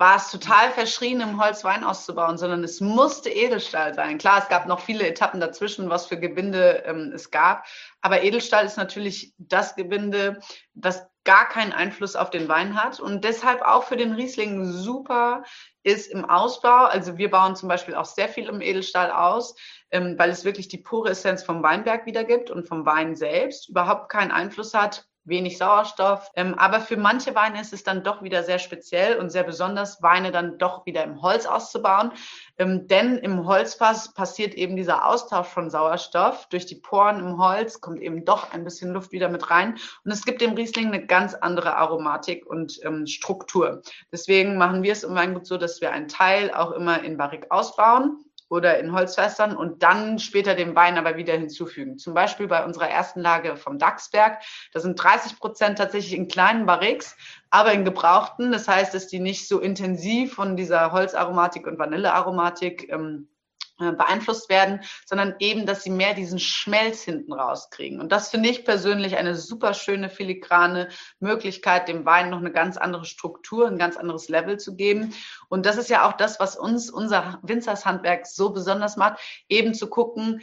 war 0.00 0.16
es 0.16 0.30
total 0.30 0.70
verschrien, 0.70 1.20
im 1.20 1.38
Holz 1.38 1.62
Wein 1.62 1.84
auszubauen, 1.84 2.38
sondern 2.38 2.64
es 2.64 2.80
musste 2.80 3.28
Edelstahl 3.28 3.92
sein. 3.92 4.16
Klar, 4.16 4.40
es 4.42 4.48
gab 4.48 4.66
noch 4.66 4.80
viele 4.80 5.06
Etappen 5.06 5.40
dazwischen, 5.40 5.90
was 5.90 6.06
für 6.06 6.18
Gebinde 6.18 6.82
ähm, 6.86 7.12
es 7.14 7.30
gab. 7.30 7.66
Aber 8.00 8.22
Edelstahl 8.22 8.64
ist 8.64 8.78
natürlich 8.78 9.34
das 9.36 9.76
Gebinde, 9.76 10.40
das 10.72 11.06
gar 11.24 11.46
keinen 11.50 11.72
Einfluss 11.72 12.16
auf 12.16 12.30
den 12.30 12.48
Wein 12.48 12.82
hat 12.82 12.98
und 12.98 13.24
deshalb 13.24 13.60
auch 13.60 13.84
für 13.84 13.98
den 13.98 14.12
Riesling 14.14 14.64
super 14.64 15.44
ist 15.82 16.10
im 16.10 16.24
Ausbau. 16.24 16.86
Also 16.86 17.18
wir 17.18 17.30
bauen 17.30 17.54
zum 17.54 17.68
Beispiel 17.68 17.94
auch 17.94 18.06
sehr 18.06 18.30
viel 18.30 18.48
im 18.48 18.62
Edelstahl 18.62 19.10
aus, 19.10 19.54
ähm, 19.90 20.14
weil 20.18 20.30
es 20.30 20.46
wirklich 20.46 20.68
die 20.68 20.78
pure 20.78 21.10
Essenz 21.10 21.42
vom 21.42 21.62
Weinberg 21.62 22.06
wiedergibt 22.06 22.50
und 22.50 22.66
vom 22.66 22.86
Wein 22.86 23.16
selbst 23.16 23.68
überhaupt 23.68 24.08
keinen 24.08 24.30
Einfluss 24.30 24.72
hat 24.72 25.09
wenig 25.24 25.58
Sauerstoff. 25.58 26.30
Ähm, 26.34 26.54
aber 26.54 26.80
für 26.80 26.96
manche 26.96 27.34
Weine 27.34 27.60
ist 27.60 27.72
es 27.72 27.82
dann 27.82 28.02
doch 28.02 28.22
wieder 28.22 28.42
sehr 28.42 28.58
speziell 28.58 29.18
und 29.18 29.30
sehr 29.30 29.44
besonders, 29.44 30.02
Weine 30.02 30.32
dann 30.32 30.58
doch 30.58 30.86
wieder 30.86 31.04
im 31.04 31.22
Holz 31.22 31.46
auszubauen. 31.46 32.12
Ähm, 32.58 32.86
denn 32.86 33.18
im 33.18 33.46
Holzfass 33.46 34.14
passiert 34.14 34.54
eben 34.54 34.76
dieser 34.76 35.06
Austausch 35.06 35.48
von 35.48 35.70
Sauerstoff. 35.70 36.48
Durch 36.48 36.66
die 36.66 36.76
Poren 36.76 37.20
im 37.20 37.38
Holz 37.38 37.80
kommt 37.80 38.00
eben 38.00 38.24
doch 38.24 38.52
ein 38.52 38.64
bisschen 38.64 38.92
Luft 38.92 39.12
wieder 39.12 39.28
mit 39.28 39.50
rein. 39.50 39.76
Und 40.04 40.10
es 40.10 40.24
gibt 40.24 40.40
dem 40.40 40.54
Riesling 40.54 40.88
eine 40.88 41.06
ganz 41.06 41.34
andere 41.34 41.76
Aromatik 41.76 42.46
und 42.46 42.80
ähm, 42.84 43.06
Struktur. 43.06 43.82
Deswegen 44.12 44.56
machen 44.56 44.82
wir 44.82 44.92
es 44.92 45.04
im 45.04 45.14
Weingut 45.14 45.46
so, 45.46 45.56
dass 45.56 45.80
wir 45.80 45.92
einen 45.92 46.08
Teil 46.08 46.52
auch 46.52 46.72
immer 46.72 47.02
in 47.02 47.16
Barrique 47.16 47.50
ausbauen 47.50 48.24
oder 48.50 48.78
in 48.80 48.92
Holzfässern 48.92 49.56
und 49.56 49.82
dann 49.82 50.18
später 50.18 50.54
den 50.54 50.74
Wein 50.74 50.98
aber 50.98 51.16
wieder 51.16 51.34
hinzufügen. 51.34 51.98
Zum 51.98 52.14
Beispiel 52.14 52.48
bei 52.48 52.64
unserer 52.64 52.90
ersten 52.90 53.20
Lage 53.20 53.56
vom 53.56 53.78
Dachsberg. 53.78 54.42
Da 54.72 54.80
sind 54.80 55.02
30 55.02 55.38
Prozent 55.38 55.78
tatsächlich 55.78 56.14
in 56.14 56.26
kleinen 56.28 56.66
Barriques, 56.66 57.16
aber 57.48 57.72
in 57.72 57.84
gebrauchten. 57.84 58.50
Das 58.50 58.66
heißt, 58.66 58.92
dass 58.92 59.06
die 59.06 59.20
nicht 59.20 59.46
so 59.46 59.60
intensiv 59.60 60.34
von 60.34 60.56
dieser 60.56 60.90
Holzaromatik 60.90 61.66
und 61.66 61.78
Vanillearomatik 61.78 62.90
ähm, 62.90 63.28
äh, 63.28 63.29
beeinflusst 63.80 64.48
werden, 64.48 64.80
sondern 65.06 65.34
eben, 65.38 65.66
dass 65.66 65.82
sie 65.82 65.90
mehr 65.90 66.14
diesen 66.14 66.38
Schmelz 66.38 67.02
hinten 67.02 67.32
rauskriegen. 67.32 68.00
Und 68.00 68.12
das 68.12 68.30
finde 68.30 68.48
ich 68.48 68.64
persönlich 68.64 69.16
eine 69.16 69.34
super 69.34 69.74
schöne 69.74 70.08
filigrane 70.08 70.88
Möglichkeit, 71.18 71.88
dem 71.88 72.04
Wein 72.04 72.30
noch 72.30 72.38
eine 72.38 72.52
ganz 72.52 72.76
andere 72.76 73.04
Struktur, 73.04 73.66
ein 73.66 73.78
ganz 73.78 73.96
anderes 73.96 74.28
Level 74.28 74.58
zu 74.58 74.76
geben. 74.76 75.14
Und 75.48 75.66
das 75.66 75.76
ist 75.76 75.90
ja 75.90 76.08
auch 76.08 76.12
das, 76.12 76.40
was 76.40 76.56
uns, 76.56 76.90
unser 76.90 77.38
Winzershandwerk 77.42 78.26
so 78.26 78.50
besonders 78.50 78.96
macht, 78.96 79.18
eben 79.48 79.74
zu 79.74 79.88
gucken, 79.88 80.42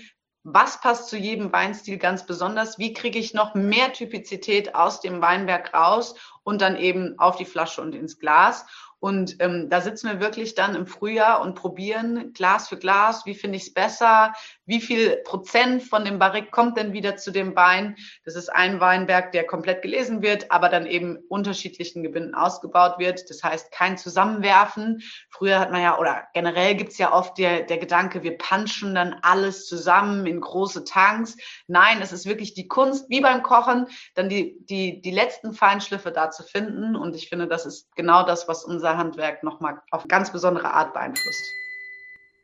was 0.49 0.79
passt 0.79 1.09
zu 1.09 1.17
jedem 1.17 1.51
Weinstil 1.51 1.97
ganz 1.97 2.25
besonders? 2.25 2.79
Wie 2.79 2.93
kriege 2.93 3.19
ich 3.19 3.33
noch 3.33 3.53
mehr 3.53 3.91
Typizität 3.91 4.75
aus 4.75 5.01
dem 5.01 5.21
Weinberg 5.21 5.73
raus 5.73 6.15
und 6.43 6.61
dann 6.61 6.77
eben 6.77 7.19
auf 7.19 7.35
die 7.35 7.43
Flasche 7.43 7.81
und 7.81 7.93
ins 7.93 8.17
Glas? 8.17 8.65
Und 8.99 9.37
ähm, 9.39 9.69
da 9.69 9.81
sitzen 9.81 10.09
wir 10.09 10.19
wirklich 10.19 10.55
dann 10.55 10.75
im 10.75 10.87
Frühjahr 10.87 11.41
und 11.41 11.55
probieren 11.55 12.33
Glas 12.33 12.67
für 12.67 12.77
Glas, 12.77 13.25
wie 13.25 13.35
finde 13.35 13.57
ich 13.57 13.67
es 13.67 13.73
besser, 13.73 14.33
wie 14.67 14.81
viel 14.81 15.17
Prozent 15.23 15.81
von 15.81 16.05
dem 16.05 16.19
Barrique 16.19 16.51
kommt 16.51 16.77
denn 16.77 16.93
wieder 16.93 17.15
zu 17.15 17.31
dem 17.31 17.55
Wein. 17.55 17.95
Das 18.25 18.35
ist 18.35 18.49
ein 18.49 18.79
Weinberg, 18.79 19.31
der 19.31 19.45
komplett 19.45 19.81
gelesen 19.81 20.21
wird, 20.21 20.51
aber 20.51 20.69
dann 20.69 20.85
eben 20.85 21.17
unterschiedlichen 21.29 22.03
Gebinden 22.03 22.35
ausgebaut 22.35 22.99
wird. 22.99 23.29
Das 23.29 23.43
heißt, 23.43 23.71
kein 23.71 23.97
Zusammenwerfen. 23.97 25.01
Früher 25.29 25.59
hat 25.59 25.71
man 25.71 25.81
ja, 25.81 25.97
oder 25.97 26.27
generell 26.33 26.75
gibt's 26.75 26.97
ja 26.97 27.13
oft 27.13 27.37
der, 27.37 27.63
der 27.63 27.77
Gedanke, 27.77 28.23
wir 28.23 28.37
punchen 28.37 28.93
dann 28.93 29.15
alles 29.21 29.65
zusammen 29.65 30.25
in 30.25 30.41
große 30.41 30.83
Tanks. 30.83 31.37
Nein, 31.67 31.99
es 32.01 32.11
ist 32.11 32.25
wirklich 32.25 32.53
die 32.53 32.67
Kunst, 32.67 33.09
wie 33.09 33.21
beim 33.21 33.43
Kochen, 33.43 33.87
dann 34.15 34.27
die, 34.27 34.57
die, 34.65 35.01
die 35.01 35.11
letzten 35.11 35.53
Feinschliffe 35.53 36.11
da 36.11 36.29
zu 36.29 36.43
finden. 36.43 36.95
Und 36.97 37.15
ich 37.15 37.29
finde, 37.29 37.47
das 37.47 37.65
ist 37.65 37.95
genau 37.95 38.23
das, 38.23 38.47
was 38.49 38.65
unser 38.65 38.97
Handwerk 38.97 39.43
nochmal 39.43 39.81
auf 39.91 40.07
ganz 40.09 40.31
besondere 40.31 40.73
Art 40.73 40.93
beeinflusst. 40.93 41.53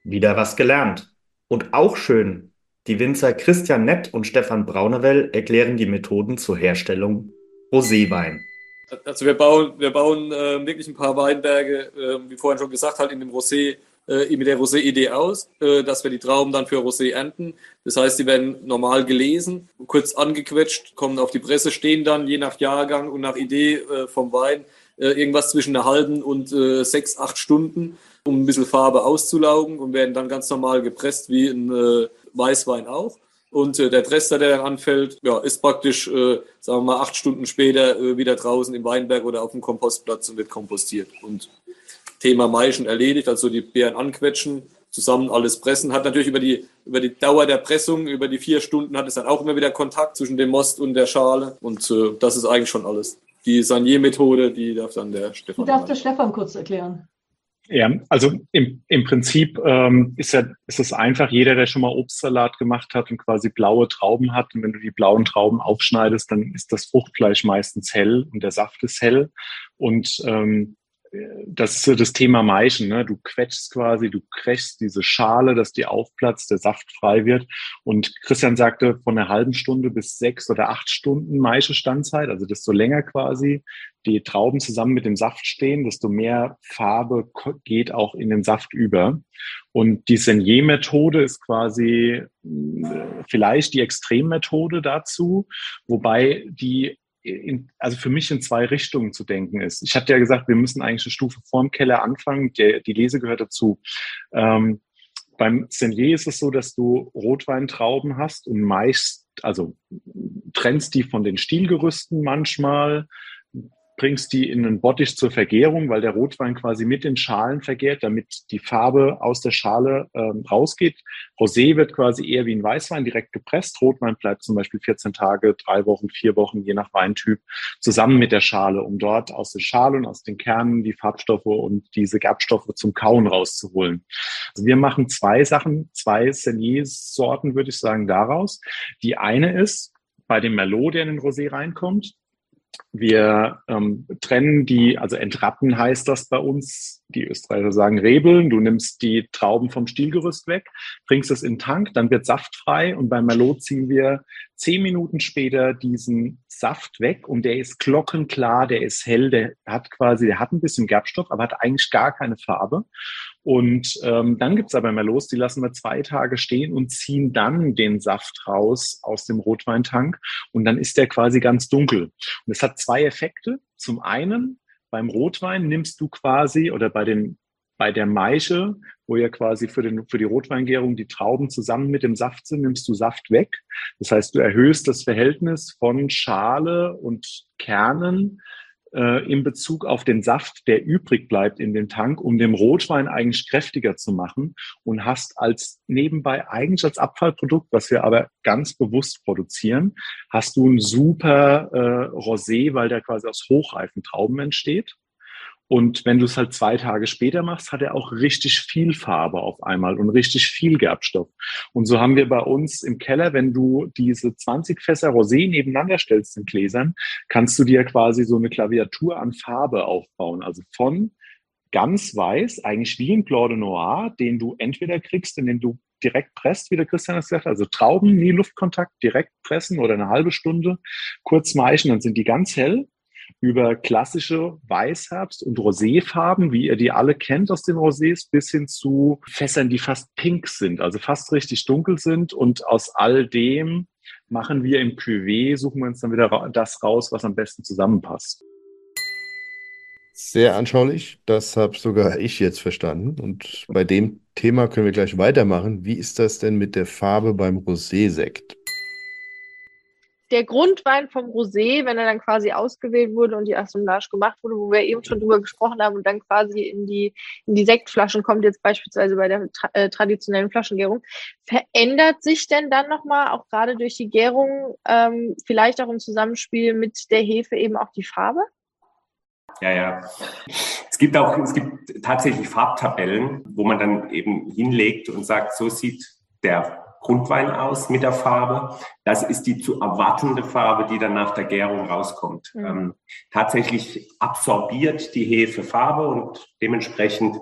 Wieder 0.06 0.38
was 0.38 0.56
gelernt. 0.56 1.13
Und 1.48 1.74
auch 1.74 1.98
schön, 1.98 2.52
die 2.88 3.00
Winzer 3.00 3.34
Christian 3.34 3.86
Nett 3.86 4.14
und 4.14 4.28
Stefan 4.28 4.66
Braunewell 4.66 5.30
erklären 5.34 5.78
die 5.78 5.86
Methoden 5.86 6.38
zur 6.38 6.58
Herstellung 6.58 7.32
Roséwein. 7.72 8.42
Also 9.06 9.26
wir 9.26 9.34
bauen, 9.34 9.74
wir 9.78 9.92
bauen 9.92 10.32
äh, 10.32 10.66
wirklich 10.66 10.88
ein 10.88 10.94
paar 10.94 11.16
Weinberge, 11.16 11.92
äh, 11.96 12.30
wie 12.30 12.38
vorhin 12.38 12.60
schon 12.60 12.70
gesagt, 12.70 13.00
halt 13.00 13.12
in 13.12 13.20
dem 13.20 13.32
Rosé, 13.32 13.78
äh, 14.08 14.36
mit 14.36 14.48
der 14.48 14.58
Rosé-Idee 14.58 15.10
aus, 15.10 15.50
äh, 15.62 15.82
dass 15.82 16.04
wir 16.04 16.12
die 16.12 16.20
Trauben 16.20 16.52
dann 16.52 16.68
für 16.68 16.76
Rosé 16.76 17.12
ernten. 17.14 17.54
Das 17.86 17.96
heißt, 17.96 18.20
die 18.20 18.26
werden 18.26 18.58
normal 18.66 19.06
gelesen, 19.06 19.70
kurz 19.88 20.14
angequetscht, 20.14 20.96
kommen 20.96 21.20
auf 21.20 21.32
die 21.32 21.40
Presse, 21.40 21.72
stehen 21.72 22.04
dann 22.04 22.28
je 22.28 22.38
nach 22.38 22.60
Jahrgang 22.60 23.10
und 23.10 23.22
nach 23.22 23.38
Idee 23.38 23.76
äh, 23.76 24.08
vom 24.08 24.34
Wein 24.34 24.66
äh, 24.98 25.08
irgendwas 25.08 25.52
zwischen 25.52 25.76
einer 25.76 25.86
halben 25.86 26.22
und 26.22 26.52
äh, 26.52 26.84
sechs, 26.84 27.18
acht 27.18 27.38
Stunden, 27.38 27.98
um 28.26 28.42
ein 28.42 28.46
bisschen 28.46 28.66
Farbe 28.66 29.04
auszulaugen 29.04 29.80
und 29.80 29.94
werden 29.94 30.14
dann 30.14 30.30
ganz 30.30 30.50
normal 30.50 30.82
gepresst 30.82 31.30
wie 31.30 31.48
ein 31.48 31.72
äh, 31.72 32.08
Weißwein 32.34 32.88
auch. 32.88 33.18
Und 33.52 33.80
äh, 33.80 33.90
der 33.90 34.02
Dresser, 34.02 34.40
der 34.40 34.58
dann 34.58 34.66
anfällt, 34.66 35.20
ja, 35.22 35.38
ist 35.40 35.62
praktisch, 35.62 36.08
äh, 36.08 36.40
sagen 36.60 36.80
wir 36.80 36.82
mal, 36.82 37.02
acht 37.02 37.16
Stunden 37.16 37.46
später 37.46 38.00
äh, 38.00 38.18
wieder 38.18 38.36
draußen 38.36 38.74
im 38.74 38.84
Weinberg 38.84 39.26
oder 39.26 39.44
auf 39.44 39.52
dem 39.52 39.62
Kompostplatz 39.62 40.30
und 40.30 40.38
wird 40.38 40.50
kompostiert. 40.50 41.10
Und 41.22 41.50
Thema 42.20 42.48
Maischen 42.48 42.88
erledigt, 42.88 43.28
also 43.28 43.50
die 43.50 43.62
Beeren 43.62 43.96
anquetschen, 43.96 44.64
zusammen 44.90 45.30
alles 45.30 45.60
pressen. 45.60 45.94
Hat 45.94 46.06
natürlich 46.06 46.28
über 46.28 46.40
die, 46.40 46.68
über 46.86 47.00
die 47.00 47.16
Dauer 47.16 47.46
der 47.46 47.58
Pressung, 47.58 48.08
über 48.08 48.28
die 48.28 48.40
vier 48.40 48.60
Stunden 48.60 48.98
hat 48.98 49.08
es 49.08 49.16
dann 49.16 49.28
auch 49.28 49.42
immer 49.42 49.56
wieder 49.56 49.72
Kontakt 49.72 50.18
zwischen 50.18 50.38
dem 50.38 50.50
Most 50.50 50.80
und 50.80 50.94
der 50.94 51.06
Schale. 51.06 51.58
Und 51.62 51.90
äh, 51.92 52.14
das 52.20 52.36
ist 52.36 52.46
eigentlich 52.46 52.70
schon 52.70 52.86
alles 52.86 53.20
die 53.46 53.64
Sanier-Methode, 53.64 54.52
die 54.52 54.74
darf 54.74 54.94
dann 54.94 55.12
der 55.12 55.34
Stefan. 55.34 55.66
Die 55.66 55.72
darf 55.72 55.86
der 55.86 55.96
Stefan 55.96 56.32
kurz 56.32 56.56
erklären. 56.56 57.08
Ja, 57.70 57.90
also 58.10 58.34
im, 58.52 58.84
im 58.88 59.04
Prinzip 59.06 59.58
ähm, 59.64 60.14
ist, 60.18 60.34
ja, 60.34 60.46
ist 60.68 60.82
es 60.82 60.92
einfach, 60.92 61.32
jeder, 61.32 61.56
der 61.56 61.66
schon 61.66 61.82
mal 61.82 61.96
Obstsalat 61.96 62.58
gemacht 62.58 62.94
hat 62.94 63.10
und 63.10 63.18
quasi 63.18 63.50
blaue 63.50 63.88
Trauben 63.88 64.34
hat, 64.34 64.54
und 64.54 64.64
wenn 64.64 64.74
du 64.74 64.80
die 64.80 64.92
blauen 64.92 65.24
Trauben 65.24 65.62
aufschneidest, 65.62 66.30
dann 66.30 66.52
ist 66.54 66.74
das 66.74 66.86
Fruchtfleisch 66.86 67.46
meistens 67.46 67.94
hell 67.94 68.28
und 68.34 68.44
der 68.44 68.52
Saft 68.52 68.84
ist 68.84 69.02
hell. 69.02 69.32
Und 69.78 70.22
ähm, 70.26 70.76
das 71.46 71.88
ist 71.88 72.00
das 72.00 72.14
Thema 72.14 72.42
Maischen. 72.42 72.88
Ne? 72.90 73.06
Du 73.06 73.18
quetschst 73.24 73.72
quasi, 73.72 74.10
du 74.10 74.22
quetschst 74.32 74.82
diese 74.82 75.04
Schale, 75.04 75.54
dass 75.54 75.72
die 75.72 75.86
aufplatzt, 75.86 76.50
der 76.50 76.58
Saft 76.58 76.92
frei 77.00 77.26
wird. 77.26 77.46
Und 77.84 78.14
Christian 78.22 78.56
sagte, 78.56 79.00
von 79.04 79.18
einer 79.18 79.30
halben 79.30 79.54
Stunde 79.54 79.92
bis 79.92 80.18
sechs 80.18 80.50
oder 80.50 80.70
acht 80.70 80.90
Stunden 80.90 81.38
Maischestandzeit, 81.38 82.30
also 82.30 82.46
desto 82.46 82.72
länger 82.72 83.04
quasi 83.04 83.64
die 84.06 84.22
Trauben 84.22 84.60
zusammen 84.60 84.94
mit 84.94 85.06
dem 85.06 85.16
Saft 85.16 85.46
stehen, 85.46 85.86
desto 85.86 86.10
mehr 86.10 86.58
Farbe 86.62 87.30
geht 87.64 87.94
auch 87.94 88.16
in 88.16 88.30
den 88.30 88.44
Saft 88.44 88.74
über. 88.74 89.22
Und 89.72 90.08
die 90.10 90.18
Senier-Methode 90.18 91.24
ist 91.24 91.42
quasi 91.42 92.24
äh, 92.44 93.24
vielleicht 93.30 93.74
die 93.74 93.82
Extremmethode 93.82 94.82
dazu, 94.82 95.48
wobei 95.88 96.46
die 96.50 96.98
in, 97.24 97.70
also 97.80 97.98
für 97.98 98.10
mich 98.10 98.30
in 98.32 98.42
zwei 98.42 98.66
Richtungen 98.66 99.14
zu 99.14 99.24
denken 99.24 99.62
ist. 99.62 99.82
Ich 99.82 99.96
hatte 99.96 100.14
ja 100.14 100.20
gesagt, 100.20 100.48
wir 100.48 100.56
müssen 100.56 100.82
eigentlich 100.82 101.06
eine 101.06 101.12
Stufe 101.12 101.40
vorm 101.46 101.72
Keller 101.72 102.04
anfangen. 102.04 102.54
Der, 102.54 102.82
die 102.82 102.94
Lese 102.94 103.20
gehört 103.20 103.42
dazu. 103.42 103.80
Ähm, 104.34 104.82
beim 105.38 105.66
Senier 105.70 106.14
ist 106.16 106.28
es 106.28 106.40
so, 106.40 106.52
dass 106.52 106.76
du 106.76 107.12
Rotweintrauben 107.16 108.18
hast 108.18 108.48
und 108.48 108.62
meist, 108.62 109.28
also 109.42 109.76
trennst 110.54 110.94
die 110.94 111.04
von 111.04 111.24
den 111.24 111.38
Stielgerüsten 111.38 112.22
manchmal, 112.22 113.08
bringst 114.04 114.34
die 114.34 114.50
in 114.50 114.66
einen 114.66 114.82
Bottich 114.82 115.16
zur 115.16 115.32
Vergärung, 115.32 115.88
weil 115.88 116.02
der 116.02 116.12
Rotwein 116.12 116.56
quasi 116.56 116.84
mit 116.84 117.06
den 117.06 117.16
Schalen 117.16 117.62
vergärt, 117.62 118.04
damit 118.04 118.52
die 118.52 118.60
Farbe 118.60 119.22
aus 119.22 119.40
der 119.40 119.52
Schale 119.52 120.10
ähm, 120.14 120.44
rausgeht. 120.52 121.00
Rosé 121.40 121.78
wird 121.78 121.94
quasi 121.94 122.30
eher 122.30 122.46
wie 122.46 122.54
ein 122.54 122.62
Weißwein 122.62 123.06
direkt 123.06 123.32
gepresst. 123.32 123.82
Rotwein 123.82 124.18
bleibt 124.18 124.44
zum 124.44 124.56
Beispiel 124.56 124.82
14 124.82 125.14
Tage, 125.14 125.56
drei 125.66 125.86
Wochen, 125.86 126.10
vier 126.10 126.36
Wochen, 126.36 126.64
je 126.64 126.74
nach 126.74 126.94
Weintyp, 126.94 127.40
zusammen 127.80 128.18
mit 128.18 128.34
der 128.34 128.42
Schale, 128.42 128.84
um 128.84 129.00
dort 129.00 129.32
aus 129.32 129.54
der 129.54 129.62
Schale 129.62 129.96
und 129.96 130.06
aus 130.06 130.22
den 130.22 130.38
Kernen 130.38 130.84
die 130.84 130.92
Farbstoffe 130.92 131.46
und 131.46 131.88
diese 131.96 132.20
Gerbstoffe 132.20 132.76
zum 132.76 132.94
Kauen 132.94 133.26
rauszuholen. 133.26 134.04
Also 134.54 134.66
wir 134.66 134.76
machen 134.76 135.08
zwei 135.08 135.46
Sachen, 135.46 135.90
zwei 135.94 136.30
Senier-Sorten, 136.30 137.56
würde 137.56 137.70
ich 137.70 137.80
sagen, 137.80 138.06
daraus. 138.06 138.60
Die 139.02 139.18
eine 139.18 139.58
ist, 139.62 139.94
bei 140.28 140.42
dem 140.42 140.56
Merlot, 140.56 140.96
der 140.96 141.04
in 141.04 141.08
den 141.08 141.20
Rosé 141.22 141.50
reinkommt, 141.50 142.18
wir 142.92 143.60
ähm, 143.68 144.08
trennen 144.22 144.66
die, 144.68 145.00
also 145.00 145.16
entrappen 145.16 145.78
heißt 145.78 146.08
das 146.08 146.28
bei 146.30 146.38
uns. 146.38 147.04
Die 147.10 147.26
Österreicher 147.26 147.72
sagen 147.72 148.00
Rebeln. 148.00 148.50
Du 148.50 148.60
nimmst 148.60 149.02
die 149.02 149.28
Trauben 149.32 149.70
vom 149.70 149.88
Stielgerüst 149.88 150.48
weg, 150.48 150.68
bringst 151.08 151.32
es 151.32 151.44
in 151.44 151.54
den 151.54 151.60
Tank, 151.60 151.94
dann 151.94 152.12
wird 152.12 152.26
saftfrei 152.26 152.96
und 152.96 153.10
beim 153.10 153.26
Merlot 153.26 153.64
ziehen 153.64 153.90
wir 153.90 154.24
zehn 154.56 154.82
Minuten 154.82 155.20
später 155.20 155.74
diesen 155.74 156.44
Saft 156.48 157.00
weg 157.00 157.28
und 157.28 157.44
der 157.44 157.58
ist 157.58 157.80
glockenklar, 157.80 158.68
der 158.68 158.82
ist 158.82 159.06
hell, 159.06 159.30
der 159.30 159.54
hat 159.66 159.90
quasi, 159.92 160.28
der 160.28 160.40
hat 160.40 160.52
ein 160.52 160.62
bisschen 160.62 160.88
Gerbstoff, 160.88 161.32
aber 161.32 161.44
hat 161.44 161.62
eigentlich 161.62 161.90
gar 161.90 162.16
keine 162.16 162.38
Farbe. 162.38 162.86
Und 163.44 164.00
ähm, 164.04 164.38
dann 164.38 164.56
gibt's 164.56 164.74
aber 164.74 164.92
Merlots, 164.92 165.28
die 165.28 165.36
lassen 165.36 165.62
wir 165.62 165.74
zwei 165.74 166.02
Tage 166.02 166.38
stehen 166.38 166.74
und 166.74 166.92
ziehen 166.92 167.34
dann 167.34 167.76
den 167.76 168.00
Saft 168.00 168.44
raus 168.48 169.00
aus 169.04 169.26
dem 169.26 169.40
Rotweintank 169.40 170.18
und 170.52 170.66
dann 170.66 170.78
ist 170.78 170.98
der 170.98 171.08
quasi 171.08 171.40
ganz 171.40 171.68
dunkel. 171.68 172.04
Und 172.04 172.52
es 172.52 172.64
hat 172.64 172.80
zwei 172.80 173.04
Effekte. 173.04 173.60
Zum 173.78 174.02
einen 174.02 174.60
Beim 174.92 175.10
Rotwein 175.10 175.68
nimmst 175.68 176.00
du 176.00 176.08
quasi 176.08 176.72
oder 176.72 176.90
bei 176.90 177.04
den 177.04 177.38
bei 177.78 177.92
der 177.92 178.06
Maische, 178.06 178.76
wo 179.08 179.18
ja 179.18 179.30
quasi 179.30 179.68
für, 179.68 179.82
den, 179.82 180.08
für 180.08 180.18
die 180.18 180.24
Rotweingärung 180.24 180.96
die 180.96 181.08
Trauben 181.08 181.50
zusammen 181.50 181.88
mit 181.90 182.04
dem 182.04 182.16
Saft 182.16 182.48
sind, 182.48 182.62
nimmst 182.62 182.88
du 182.88 182.94
Saft 182.94 183.30
weg. 183.32 183.50
Das 184.00 184.12
heißt, 184.12 184.36
du 184.36 184.40
erhöhst 184.40 184.88
das 184.88 185.04
Verhältnis 185.04 185.76
von 185.80 186.10
Schale 186.10 186.94
und 186.94 187.46
Kernen 187.58 188.42
äh, 188.96 189.32
in 189.32 189.44
Bezug 189.44 189.86
auf 189.86 190.04
den 190.04 190.22
Saft, 190.22 190.68
der 190.68 190.86
übrig 190.86 191.28
bleibt 191.28 191.60
in 191.60 191.74
dem 191.74 191.90
Tank, 191.90 192.22
um 192.22 192.38
den 192.38 192.54
Rotwein 192.54 193.08
eigentlich 193.08 193.50
kräftiger 193.50 193.96
zu 193.96 194.12
machen 194.12 194.56
und 194.84 195.06
hast 195.06 195.34
als 195.38 195.82
nebenbei 195.88 196.48
eigentlich 196.48 196.84
als 196.84 196.98
Abfallprodukt, 196.98 197.68
was 197.72 197.90
wir 197.92 198.04
aber 198.04 198.30
ganz 198.44 198.74
bewusst 198.74 199.24
produzieren, 199.26 199.96
hast 200.30 200.56
du 200.56 200.70
ein 200.70 200.80
super 200.80 201.70
äh, 201.74 202.16
Rosé, 202.16 202.74
weil 202.74 202.90
der 202.90 203.02
quasi 203.02 203.28
aus 203.28 203.48
hochreifen 203.50 204.04
Trauben 204.04 204.40
entsteht. 204.40 204.96
Und 205.74 206.06
wenn 206.06 206.20
du 206.20 206.26
es 206.26 206.38
halt 206.38 206.54
zwei 206.54 206.78
Tage 206.78 207.08
später 207.08 207.42
machst, 207.42 207.72
hat 207.72 207.82
er 207.82 207.96
auch 207.96 208.12
richtig 208.12 208.60
viel 208.60 208.94
Farbe 208.94 209.42
auf 209.42 209.64
einmal 209.64 209.98
und 210.00 210.12
richtig 210.12 210.46
viel 210.50 210.78
Gerbstoff. 210.78 211.30
Und 211.72 211.88
so 211.88 212.00
haben 212.00 212.16
wir 212.16 212.30
bei 212.30 212.42
uns 212.42 212.84
im 212.84 213.00
Keller, 213.00 213.34
wenn 213.34 213.54
du 213.54 213.88
diese 213.98 214.36
20 214.36 214.80
Fässer 214.84 215.10
Rosé 215.10 215.50
nebeneinander 215.50 215.98
stellst 215.98 216.38
in 216.38 216.46
Gläsern, 216.46 216.94
kannst 217.28 217.58
du 217.58 217.64
dir 217.64 217.86
quasi 217.86 218.24
so 218.24 218.38
eine 218.38 218.50
Klaviatur 218.50 219.20
an 219.20 219.34
Farbe 219.34 219.86
aufbauen. 219.86 220.44
Also 220.44 220.62
von 220.76 221.10
ganz 221.72 222.16
weiß, 222.16 222.64
eigentlich 222.64 223.00
wie 223.00 223.12
ein 223.12 223.24
Blanc 223.24 223.50
de 223.50 223.58
Noir, 223.58 224.14
den 224.20 224.38
du 224.38 224.54
entweder 224.60 225.00
kriegst, 225.00 225.40
indem 225.40 225.60
du 225.60 225.80
direkt 226.04 226.36
presst, 226.36 226.70
wie 226.70 226.76
der 226.76 226.86
Christian 226.86 227.18
das 227.18 227.30
gesagt 227.30 227.46
hat, 227.46 227.50
also 227.50 227.66
Trauben, 227.66 228.16
nie 228.16 228.30
Luftkontakt, 228.30 228.92
direkt 229.02 229.32
pressen 229.42 229.80
oder 229.80 229.96
eine 229.96 230.10
halbe 230.10 230.32
Stunde, 230.32 230.78
kurz 231.24 231.56
meischen, 231.56 231.90
dann 231.90 232.02
sind 232.02 232.16
die 232.16 232.26
ganz 232.26 232.56
hell 232.56 232.88
über 233.42 233.76
klassische 233.76 234.58
Weißherbst- 234.68 235.44
und 235.44 235.60
Roséfarben, 235.60 236.52
wie 236.52 236.68
ihr 236.68 236.76
die 236.76 236.92
alle 236.92 237.16
kennt 237.16 237.52
aus 237.52 237.64
den 237.64 237.76
Rosés, 237.76 238.30
bis 238.32 238.52
hin 238.52 238.68
zu 238.68 239.20
Fässern, 239.28 239.70
die 239.70 239.80
fast 239.80 240.14
pink 240.16 240.48
sind, 240.48 240.82
also 240.82 241.00
fast 241.00 241.32
richtig 241.32 241.66
dunkel 241.66 241.98
sind. 241.98 242.34
Und 242.34 242.66
aus 242.66 242.94
all 242.96 243.28
dem 243.28 243.88
machen 244.30 244.64
wir 244.64 244.80
im 244.80 244.92
Cuvée, 244.92 245.58
suchen 245.58 245.82
wir 245.82 245.88
uns 245.88 246.02
dann 246.02 246.12
wieder 246.12 246.50
das 246.52 246.82
raus, 246.84 247.12
was 247.12 247.26
am 247.26 247.36
besten 247.36 247.64
zusammenpasst. 247.64 248.44
Sehr 250.16 250.56
anschaulich, 250.56 251.20
das 251.26 251.58
habe 251.58 251.78
sogar 251.78 252.20
ich 252.20 252.40
jetzt 252.40 252.62
verstanden. 252.62 253.20
Und 253.20 253.66
bei 253.68 253.84
dem 253.84 254.22
Thema 254.36 254.68
können 254.68 254.86
wir 254.86 254.92
gleich 254.92 255.18
weitermachen. 255.18 255.86
Wie 255.86 255.94
ist 255.94 256.20
das 256.20 256.38
denn 256.38 256.58
mit 256.58 256.76
der 256.76 256.86
Farbe 256.86 257.34
beim 257.34 257.58
Rosé-Sekt? 257.58 258.63
Der 260.34 260.44
Grundwein 260.44 261.10
vom 261.10 261.26
Rosé, 261.26 261.86
wenn 261.86 261.98
er 261.98 262.06
dann 262.06 262.20
quasi 262.20 262.52
ausgewählt 262.52 263.14
wurde 263.14 263.38
und 263.38 263.46
die 263.46 263.56
Assemblage 263.56 264.08
gemacht 264.10 264.38
wurde, 264.42 264.56
wo 264.56 264.72
wir 264.72 264.82
eben 264.82 265.04
schon 265.04 265.20
drüber 265.20 265.40
gesprochen 265.40 265.82
haben 265.82 265.96
und 265.96 266.08
dann 266.08 266.20
quasi 266.20 266.62
in 266.62 266.88
die, 266.88 267.14
in 267.46 267.54
die 267.54 267.66
Sektflaschen 267.66 268.24
kommt, 268.24 268.44
jetzt 268.44 268.64
beispielsweise 268.64 269.16
bei 269.16 269.28
der 269.28 269.52
tra 269.52 269.70
äh, 269.74 269.90
traditionellen 269.90 270.50
Flaschengärung, 270.50 271.04
verändert 271.46 272.24
sich 272.24 272.48
denn 272.48 272.72
dann 272.72 272.90
nochmal, 272.90 273.30
auch 273.30 273.48
gerade 273.48 273.76
durch 273.76 273.96
die 273.96 274.10
Gärung, 274.10 274.76
ähm, 274.88 275.36
vielleicht 275.46 275.80
auch 275.80 275.90
im 275.90 276.00
Zusammenspiel 276.00 276.74
mit 276.74 277.12
der 277.12 277.22
Hefe 277.22 277.56
eben 277.56 277.78
auch 277.78 277.92
die 277.92 278.04
Farbe? 278.04 278.42
Ja, 279.62 279.72
ja. 279.72 280.02
Es 280.90 280.98
gibt 280.98 281.16
auch, 281.16 281.38
es 281.38 281.54
gibt 281.54 282.04
tatsächlich 282.04 282.50
Farbtabellen, 282.50 283.44
wo 283.56 283.64
man 283.64 283.78
dann 283.78 284.10
eben 284.10 284.50
hinlegt 284.50 285.10
und 285.10 285.26
sagt, 285.26 285.56
so 285.56 285.70
sieht 285.70 286.04
der 286.44 286.83
Grundwein 287.04 287.52
aus 287.52 287.90
mit 287.90 288.02
der 288.02 288.14
Farbe. 288.14 288.76
Das 289.04 289.24
ist 289.24 289.44
die 289.44 289.60
zu 289.60 289.80
erwartende 289.82 290.44
Farbe, 290.44 290.86
die 290.92 290.98
dann 290.98 291.14
nach 291.14 291.32
der 291.32 291.44
Gärung 291.44 291.88
rauskommt. 291.88 292.52
Mhm. 292.56 292.66
Ähm, 292.66 292.94
tatsächlich 293.30 294.10
absorbiert 294.20 295.14
die 295.14 295.26
Hefe 295.26 295.64
Farbe 295.64 296.08
und 296.08 296.48
dementsprechend 296.62 297.38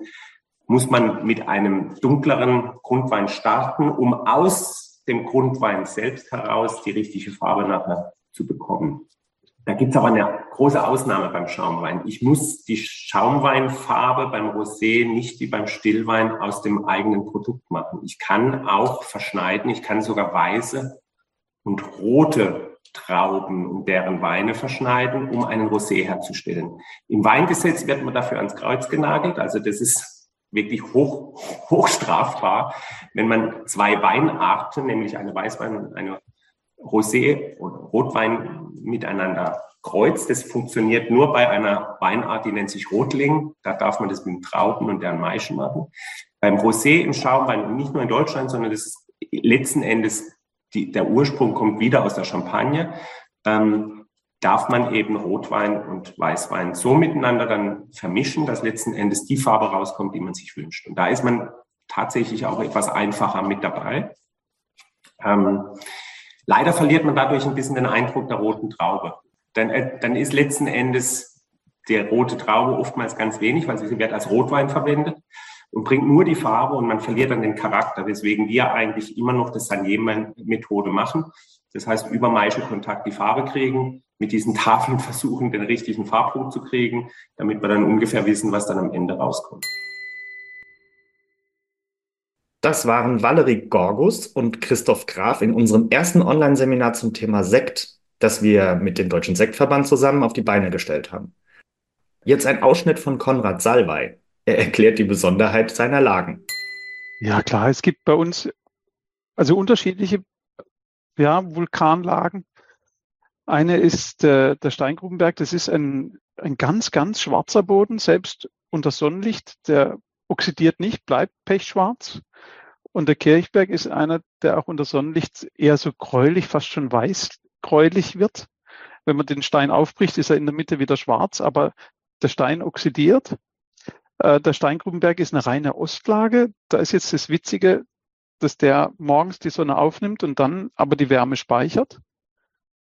muss 0.67 0.89
man 0.89 1.25
mit 1.25 1.47
einem 1.47 1.95
dunkleren 2.01 2.73
Grundwein 2.81 3.27
starten, 3.27 3.89
um 3.89 4.13
aus 4.13 5.03
dem 5.07 5.25
Grundwein 5.25 5.85
selbst 5.85 6.31
heraus 6.31 6.81
die 6.83 6.91
richtige 6.91 7.31
Farbe 7.31 7.67
nachher 7.67 8.13
zu 8.31 8.47
bekommen. 8.47 9.07
Da 9.65 9.73
gibt 9.73 9.91
es 9.91 9.97
aber 9.97 10.07
eine 10.07 10.39
große 10.51 10.85
Ausnahme 10.85 11.29
beim 11.29 11.47
Schaumwein. 11.47 12.01
Ich 12.05 12.21
muss 12.21 12.63
die 12.63 12.77
Schaumweinfarbe 12.77 14.27
beim 14.27 14.49
Rosé 14.49 15.07
nicht 15.07 15.39
wie 15.39 15.47
beim 15.47 15.67
Stillwein 15.67 16.31
aus 16.31 16.61
dem 16.61 16.85
eigenen 16.85 17.25
Produkt 17.25 17.69
machen. 17.69 17.99
Ich 18.03 18.17
kann 18.17 18.67
auch 18.67 19.03
verschneiden, 19.03 19.69
ich 19.69 19.83
kann 19.83 20.01
sogar 20.01 20.33
weiße 20.33 20.99
und 21.63 21.99
rote 21.99 22.77
Trauben 22.93 23.69
und 23.69 23.87
deren 23.87 24.21
Weine 24.21 24.53
verschneiden, 24.53 25.29
um 25.29 25.45
einen 25.45 25.69
Rosé 25.69 26.03
herzustellen. 26.03 26.81
Im 27.07 27.23
Weingesetz 27.23 27.87
wird 27.87 28.03
man 28.03 28.13
dafür 28.13 28.37
ans 28.37 28.55
Kreuz 28.55 28.89
genagelt. 28.89 29.39
Also 29.39 29.59
das 29.59 29.79
ist 29.79 30.29
wirklich 30.51 30.83
hoch, 30.93 31.39
hochstrafbar, 31.69 32.75
wenn 33.13 33.27
man 33.27 33.67
zwei 33.67 34.01
Weinarten, 34.01 34.85
nämlich 34.87 35.17
eine 35.17 35.33
Weißwein 35.33 35.77
und 35.77 35.95
eine 35.95 36.19
Rosé 36.77 37.57
und 37.57 37.75
Rotwein 37.93 38.60
miteinander 38.81 39.61
kreuzt. 39.81 40.29
Das 40.29 40.43
funktioniert 40.43 41.09
nur 41.09 41.33
bei 41.33 41.49
einer 41.49 41.97
Weinart, 41.99 42.45
die 42.45 42.51
nennt 42.51 42.69
sich 42.69 42.91
Rotling. 42.91 43.53
Da 43.63 43.73
darf 43.73 43.99
man 43.99 44.09
das 44.09 44.25
mit 44.25 44.35
den 44.35 44.41
Trauben 44.41 44.87
und 44.87 45.01
deren 45.01 45.19
Maischen 45.19 45.55
machen. 45.57 45.87
Beim 46.39 46.57
Rosé 46.57 47.01
im 47.01 47.13
Schaumwein, 47.13 47.75
nicht 47.75 47.93
nur 47.93 48.03
in 48.03 48.09
Deutschland, 48.09 48.51
sondern 48.51 48.71
das 48.71 48.85
ist 48.85 49.11
letzten 49.31 49.83
Endes, 49.83 50.31
die, 50.73 50.91
der 50.91 51.07
Ursprung 51.07 51.53
kommt 51.53 51.79
wieder 51.79 52.03
aus 52.03 52.13
der 52.13 52.23
Champagne, 52.23 52.93
ähm, 53.45 54.05
darf 54.39 54.69
man 54.69 54.93
eben 54.93 55.15
Rotwein 55.15 55.85
und 55.85 56.17
Weißwein 56.17 56.73
so 56.73 56.95
miteinander 56.95 57.45
dann 57.45 57.91
vermischen, 57.91 58.45
dass 58.45 58.63
letzten 58.63 58.93
Endes 58.93 59.25
die 59.25 59.37
Farbe 59.37 59.65
rauskommt, 59.65 60.15
die 60.15 60.19
man 60.19 60.33
sich 60.33 60.55
wünscht. 60.57 60.87
Und 60.87 60.95
da 60.95 61.07
ist 61.07 61.23
man 61.23 61.49
tatsächlich 61.87 62.45
auch 62.45 62.59
etwas 62.59 62.89
einfacher 62.89 63.43
mit 63.43 63.63
dabei. 63.63 64.15
Ähm, 65.23 65.63
Leider 66.45 66.73
verliert 66.73 67.05
man 67.05 67.15
dadurch 67.15 67.45
ein 67.45 67.55
bisschen 67.55 67.75
den 67.75 67.85
Eindruck 67.85 68.27
der 68.27 68.37
roten 68.37 68.69
Traube. 68.69 69.15
Dann, 69.53 69.69
äh, 69.69 69.99
dann 69.99 70.15
ist 70.15 70.33
letzten 70.33 70.67
Endes 70.67 71.43
der 71.89 72.09
rote 72.09 72.37
Traube 72.37 72.77
oftmals 72.77 73.15
ganz 73.15 73.41
wenig, 73.41 73.67
weil 73.67 73.77
sie 73.77 73.97
wird 73.97 74.13
als 74.13 74.29
Rotwein 74.29 74.69
verwendet 74.69 75.17
und 75.71 75.83
bringt 75.83 76.07
nur 76.07 76.25
die 76.25 76.35
Farbe 76.35 76.75
und 76.75 76.87
man 76.87 76.99
verliert 76.99 77.31
dann 77.31 77.41
den 77.41 77.55
Charakter, 77.55 78.05
weswegen 78.05 78.47
wir 78.47 78.73
eigentlich 78.73 79.17
immer 79.17 79.33
noch 79.33 79.49
das 79.49 79.67
Sanier-Methode 79.67 80.91
machen. 80.91 81.25
Das 81.73 81.87
heißt, 81.87 82.11
über 82.11 82.29
Maischekontakt 82.29 83.07
die 83.07 83.11
Farbe 83.11 83.45
kriegen, 83.45 84.03
mit 84.19 84.31
diesen 84.31 84.53
Tafeln 84.53 84.99
versuchen, 84.99 85.51
den 85.51 85.63
richtigen 85.63 86.05
Farbpunkt 86.05 86.53
zu 86.53 86.61
kriegen, 86.61 87.09
damit 87.37 87.61
wir 87.61 87.69
dann 87.69 87.83
ungefähr 87.83 88.25
wissen, 88.25 88.51
was 88.51 88.67
dann 88.67 88.77
am 88.77 88.93
Ende 88.93 89.15
rauskommt. 89.15 89.65
Das 92.61 92.85
waren 92.85 93.23
Valerie 93.23 93.67
Gorgus 93.67 94.27
und 94.27 94.61
Christoph 94.61 95.07
Graf 95.07 95.41
in 95.41 95.53
unserem 95.53 95.89
ersten 95.89 96.21
Online-Seminar 96.21 96.93
zum 96.93 97.11
Thema 97.11 97.43
Sekt, 97.43 97.97
das 98.19 98.43
wir 98.43 98.75
mit 98.75 98.99
dem 98.99 99.09
Deutschen 99.09 99.35
Sektverband 99.35 99.87
zusammen 99.87 100.21
auf 100.21 100.33
die 100.33 100.43
Beine 100.43 100.69
gestellt 100.69 101.11
haben. 101.11 101.33
Jetzt 102.23 102.45
ein 102.45 102.61
Ausschnitt 102.61 102.99
von 102.99 103.17
Konrad 103.17 103.63
Salwey. 103.63 104.19
Er 104.45 104.59
erklärt 104.59 104.99
die 104.99 105.03
Besonderheit 105.03 105.71
seiner 105.71 106.01
Lagen. 106.01 106.45
Ja, 107.19 107.41
klar, 107.41 107.69
es 107.69 107.81
gibt 107.81 108.05
bei 108.05 108.13
uns 108.13 108.47
also 109.35 109.57
unterschiedliche 109.57 110.23
ja, 111.17 111.43
Vulkanlagen. 111.43 112.45
Eine 113.47 113.77
ist 113.77 114.23
äh, 114.23 114.55
der 114.55 114.69
Steingrubenberg, 114.69 115.35
das 115.35 115.53
ist 115.53 115.67
ein, 115.67 116.19
ein 116.35 116.57
ganz, 116.57 116.91
ganz 116.91 117.21
schwarzer 117.21 117.63
Boden, 117.63 117.97
selbst 117.97 118.49
unter 118.69 118.91
Sonnenlicht, 118.91 119.67
der 119.67 119.97
oxidiert 120.31 120.79
nicht, 120.79 121.05
bleibt 121.05 121.33
pechschwarz. 121.45 122.21
Und 122.93 123.07
der 123.07 123.15
Kirchberg 123.15 123.69
ist 123.69 123.87
einer, 123.87 124.21
der 124.41 124.57
auch 124.57 124.67
unter 124.67 124.85
Sonnenlicht 124.85 125.47
eher 125.55 125.77
so 125.77 125.91
gräulich, 125.93 126.47
fast 126.47 126.67
schon 126.67 126.91
weiß 126.91 127.29
gräulich 127.61 128.17
wird. 128.17 128.47
Wenn 129.05 129.17
man 129.17 129.25
den 129.25 129.43
Stein 129.43 129.71
aufbricht, 129.71 130.17
ist 130.17 130.29
er 130.29 130.37
in 130.37 130.45
der 130.45 130.55
Mitte 130.55 130.79
wieder 130.79 130.97
schwarz, 130.97 131.41
aber 131.41 131.73
der 132.21 132.29
Stein 132.29 132.61
oxidiert. 132.61 133.37
Äh, 134.19 134.39
der 134.39 134.53
Steingrubenberg 134.53 135.19
ist 135.19 135.33
eine 135.33 135.45
reine 135.45 135.75
Ostlage. 135.75 136.53
Da 136.69 136.77
ist 136.77 136.91
jetzt 136.91 137.13
das 137.13 137.29
Witzige, 137.29 137.83
dass 138.39 138.57
der 138.57 138.93
morgens 138.97 139.39
die 139.39 139.49
Sonne 139.49 139.77
aufnimmt 139.77 140.23
und 140.23 140.39
dann 140.39 140.71
aber 140.75 140.95
die 140.95 141.09
Wärme 141.09 141.35
speichert. 141.35 141.99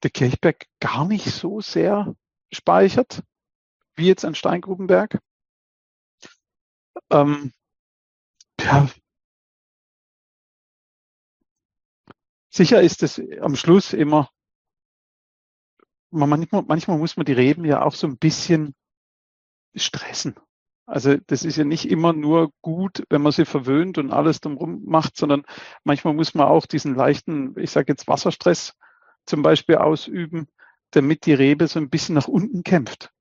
Der 0.04 0.12
Kirchberg 0.12 0.65
gar 0.80 1.06
nicht 1.06 1.26
so 1.26 1.62
sehr 1.62 2.15
speichert, 2.52 3.24
wie 3.96 4.08
jetzt 4.08 4.26
ein 4.26 4.36
Steingrubenberg. 4.36 5.19
Ähm, 7.13 7.54
ja, 8.60 8.88
Sicher 12.49 12.82
ist 12.82 13.04
es 13.04 13.21
am 13.41 13.56
Schluss 13.58 13.91
immer, 13.93 14.30
manchmal, 16.12 16.63
manchmal 16.67 16.97
muss 16.97 17.17
man 17.17 17.26
die 17.26 17.34
Reben 17.34 17.65
ja 17.65 17.82
auch 17.82 17.93
so 17.95 18.08
ein 18.08 18.17
bisschen 18.17 18.76
stressen. 19.76 20.36
Also 20.86 21.15
das 21.28 21.43
ist 21.45 21.56
ja 21.58 21.63
nicht 21.63 21.89
immer 21.89 22.13
nur 22.13 22.52
gut, 22.62 23.04
wenn 23.10 23.21
man 23.21 23.32
sie 23.32 23.45
verwöhnt 23.45 23.97
und 23.97 24.12
alles 24.12 24.41
drumherum 24.41 24.84
macht, 24.86 25.15
sondern 25.15 25.43
manchmal 25.84 26.13
muss 26.13 26.34
man 26.36 26.47
auch 26.47 26.65
diesen 26.65 26.95
leichten, 26.95 27.58
ich 27.58 27.71
sage 27.71 27.91
jetzt 27.93 28.08
Wasserstress 28.08 28.73
zum 29.26 29.41
Beispiel 29.41 29.78
ausüben, 29.78 30.47
damit 30.91 31.26
die 31.26 31.34
Rebe 31.34 31.67
so 31.67 31.80
ein 31.80 31.89
bisschen 31.89 32.15
nach 32.15 32.28
unten 32.28 32.63
kämpft. 32.63 33.12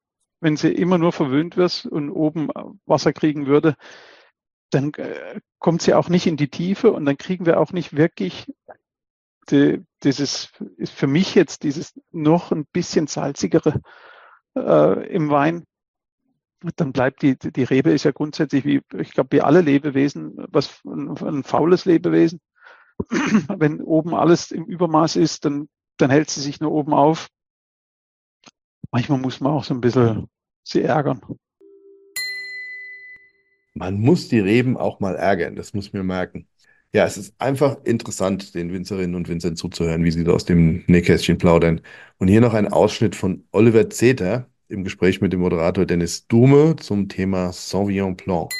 Wenn 0.42 0.56
sie 0.56 0.72
immer 0.72 0.98
nur 0.98 1.12
verwöhnt 1.12 1.56
wird 1.56 1.86
und 1.86 2.10
oben 2.10 2.48
Wasser 2.84 3.12
kriegen 3.12 3.46
würde, 3.46 3.76
dann 4.70 4.92
äh, 4.94 5.40
kommt 5.60 5.82
sie 5.82 5.94
auch 5.94 6.08
nicht 6.08 6.26
in 6.26 6.36
die 6.36 6.48
Tiefe 6.48 6.92
und 6.92 7.04
dann 7.04 7.16
kriegen 7.16 7.46
wir 7.46 7.60
auch 7.60 7.72
nicht 7.72 7.96
wirklich 7.96 8.52
die, 9.50 9.84
dieses, 10.02 10.50
ist 10.76 10.92
für 10.92 11.06
mich 11.06 11.36
jetzt 11.36 11.62
dieses 11.62 11.98
noch 12.10 12.50
ein 12.50 12.66
bisschen 12.72 13.06
salzigere 13.06 13.80
äh, 14.56 15.08
im 15.14 15.30
Wein. 15.30 15.64
Dann 16.76 16.92
bleibt 16.92 17.22
die, 17.22 17.36
die 17.38 17.64
Rebe 17.64 17.92
ist 17.92 18.04
ja 18.04 18.10
grundsätzlich 18.12 18.64
wie, 18.64 18.82
ich 18.98 19.12
glaube, 19.12 19.30
wie 19.32 19.42
alle 19.42 19.60
Lebewesen, 19.60 20.34
was 20.48 20.80
ein, 20.84 21.08
ein 21.18 21.44
faules 21.44 21.84
Lebewesen. 21.84 22.40
Wenn 23.48 23.80
oben 23.80 24.14
alles 24.14 24.50
im 24.50 24.64
Übermaß 24.64 25.16
ist, 25.16 25.44
dann, 25.44 25.68
dann 25.98 26.10
hält 26.10 26.30
sie 26.30 26.40
sich 26.40 26.60
nur 26.60 26.72
oben 26.72 26.94
auf. 26.94 27.28
Manchmal 28.92 29.18
muss 29.18 29.40
man 29.40 29.52
auch 29.54 29.64
so 29.64 29.72
ein 29.72 29.80
bisschen 29.80 30.28
sie 30.64 30.82
ärgern. 30.82 31.20
Man 33.74 33.98
muss 33.98 34.28
die 34.28 34.38
Reben 34.38 34.76
auch 34.76 35.00
mal 35.00 35.16
ärgern, 35.16 35.56
das 35.56 35.72
muss 35.72 35.94
mir 35.94 36.02
merken. 36.02 36.46
Ja, 36.92 37.06
es 37.06 37.16
ist 37.16 37.34
einfach 37.40 37.78
interessant, 37.84 38.54
den 38.54 38.70
Winzerinnen 38.70 39.14
und 39.14 39.30
Winzern 39.30 39.56
zuzuhören, 39.56 40.04
wie 40.04 40.10
sie 40.10 40.24
da 40.24 40.32
aus 40.32 40.44
dem 40.44 40.84
Nähkästchen 40.88 41.38
plaudern. 41.38 41.80
Und 42.18 42.28
hier 42.28 42.42
noch 42.42 42.52
ein 42.52 42.68
Ausschnitt 42.68 43.16
von 43.16 43.46
Oliver 43.50 43.88
Zeter 43.88 44.50
im 44.68 44.84
Gespräch 44.84 45.22
mit 45.22 45.32
dem 45.32 45.40
Moderator 45.40 45.86
Dennis 45.86 46.26
Dume 46.26 46.76
zum 46.76 47.08
Thema 47.08 47.50
Sauvignon 47.50 48.14
Blanc. 48.14 48.50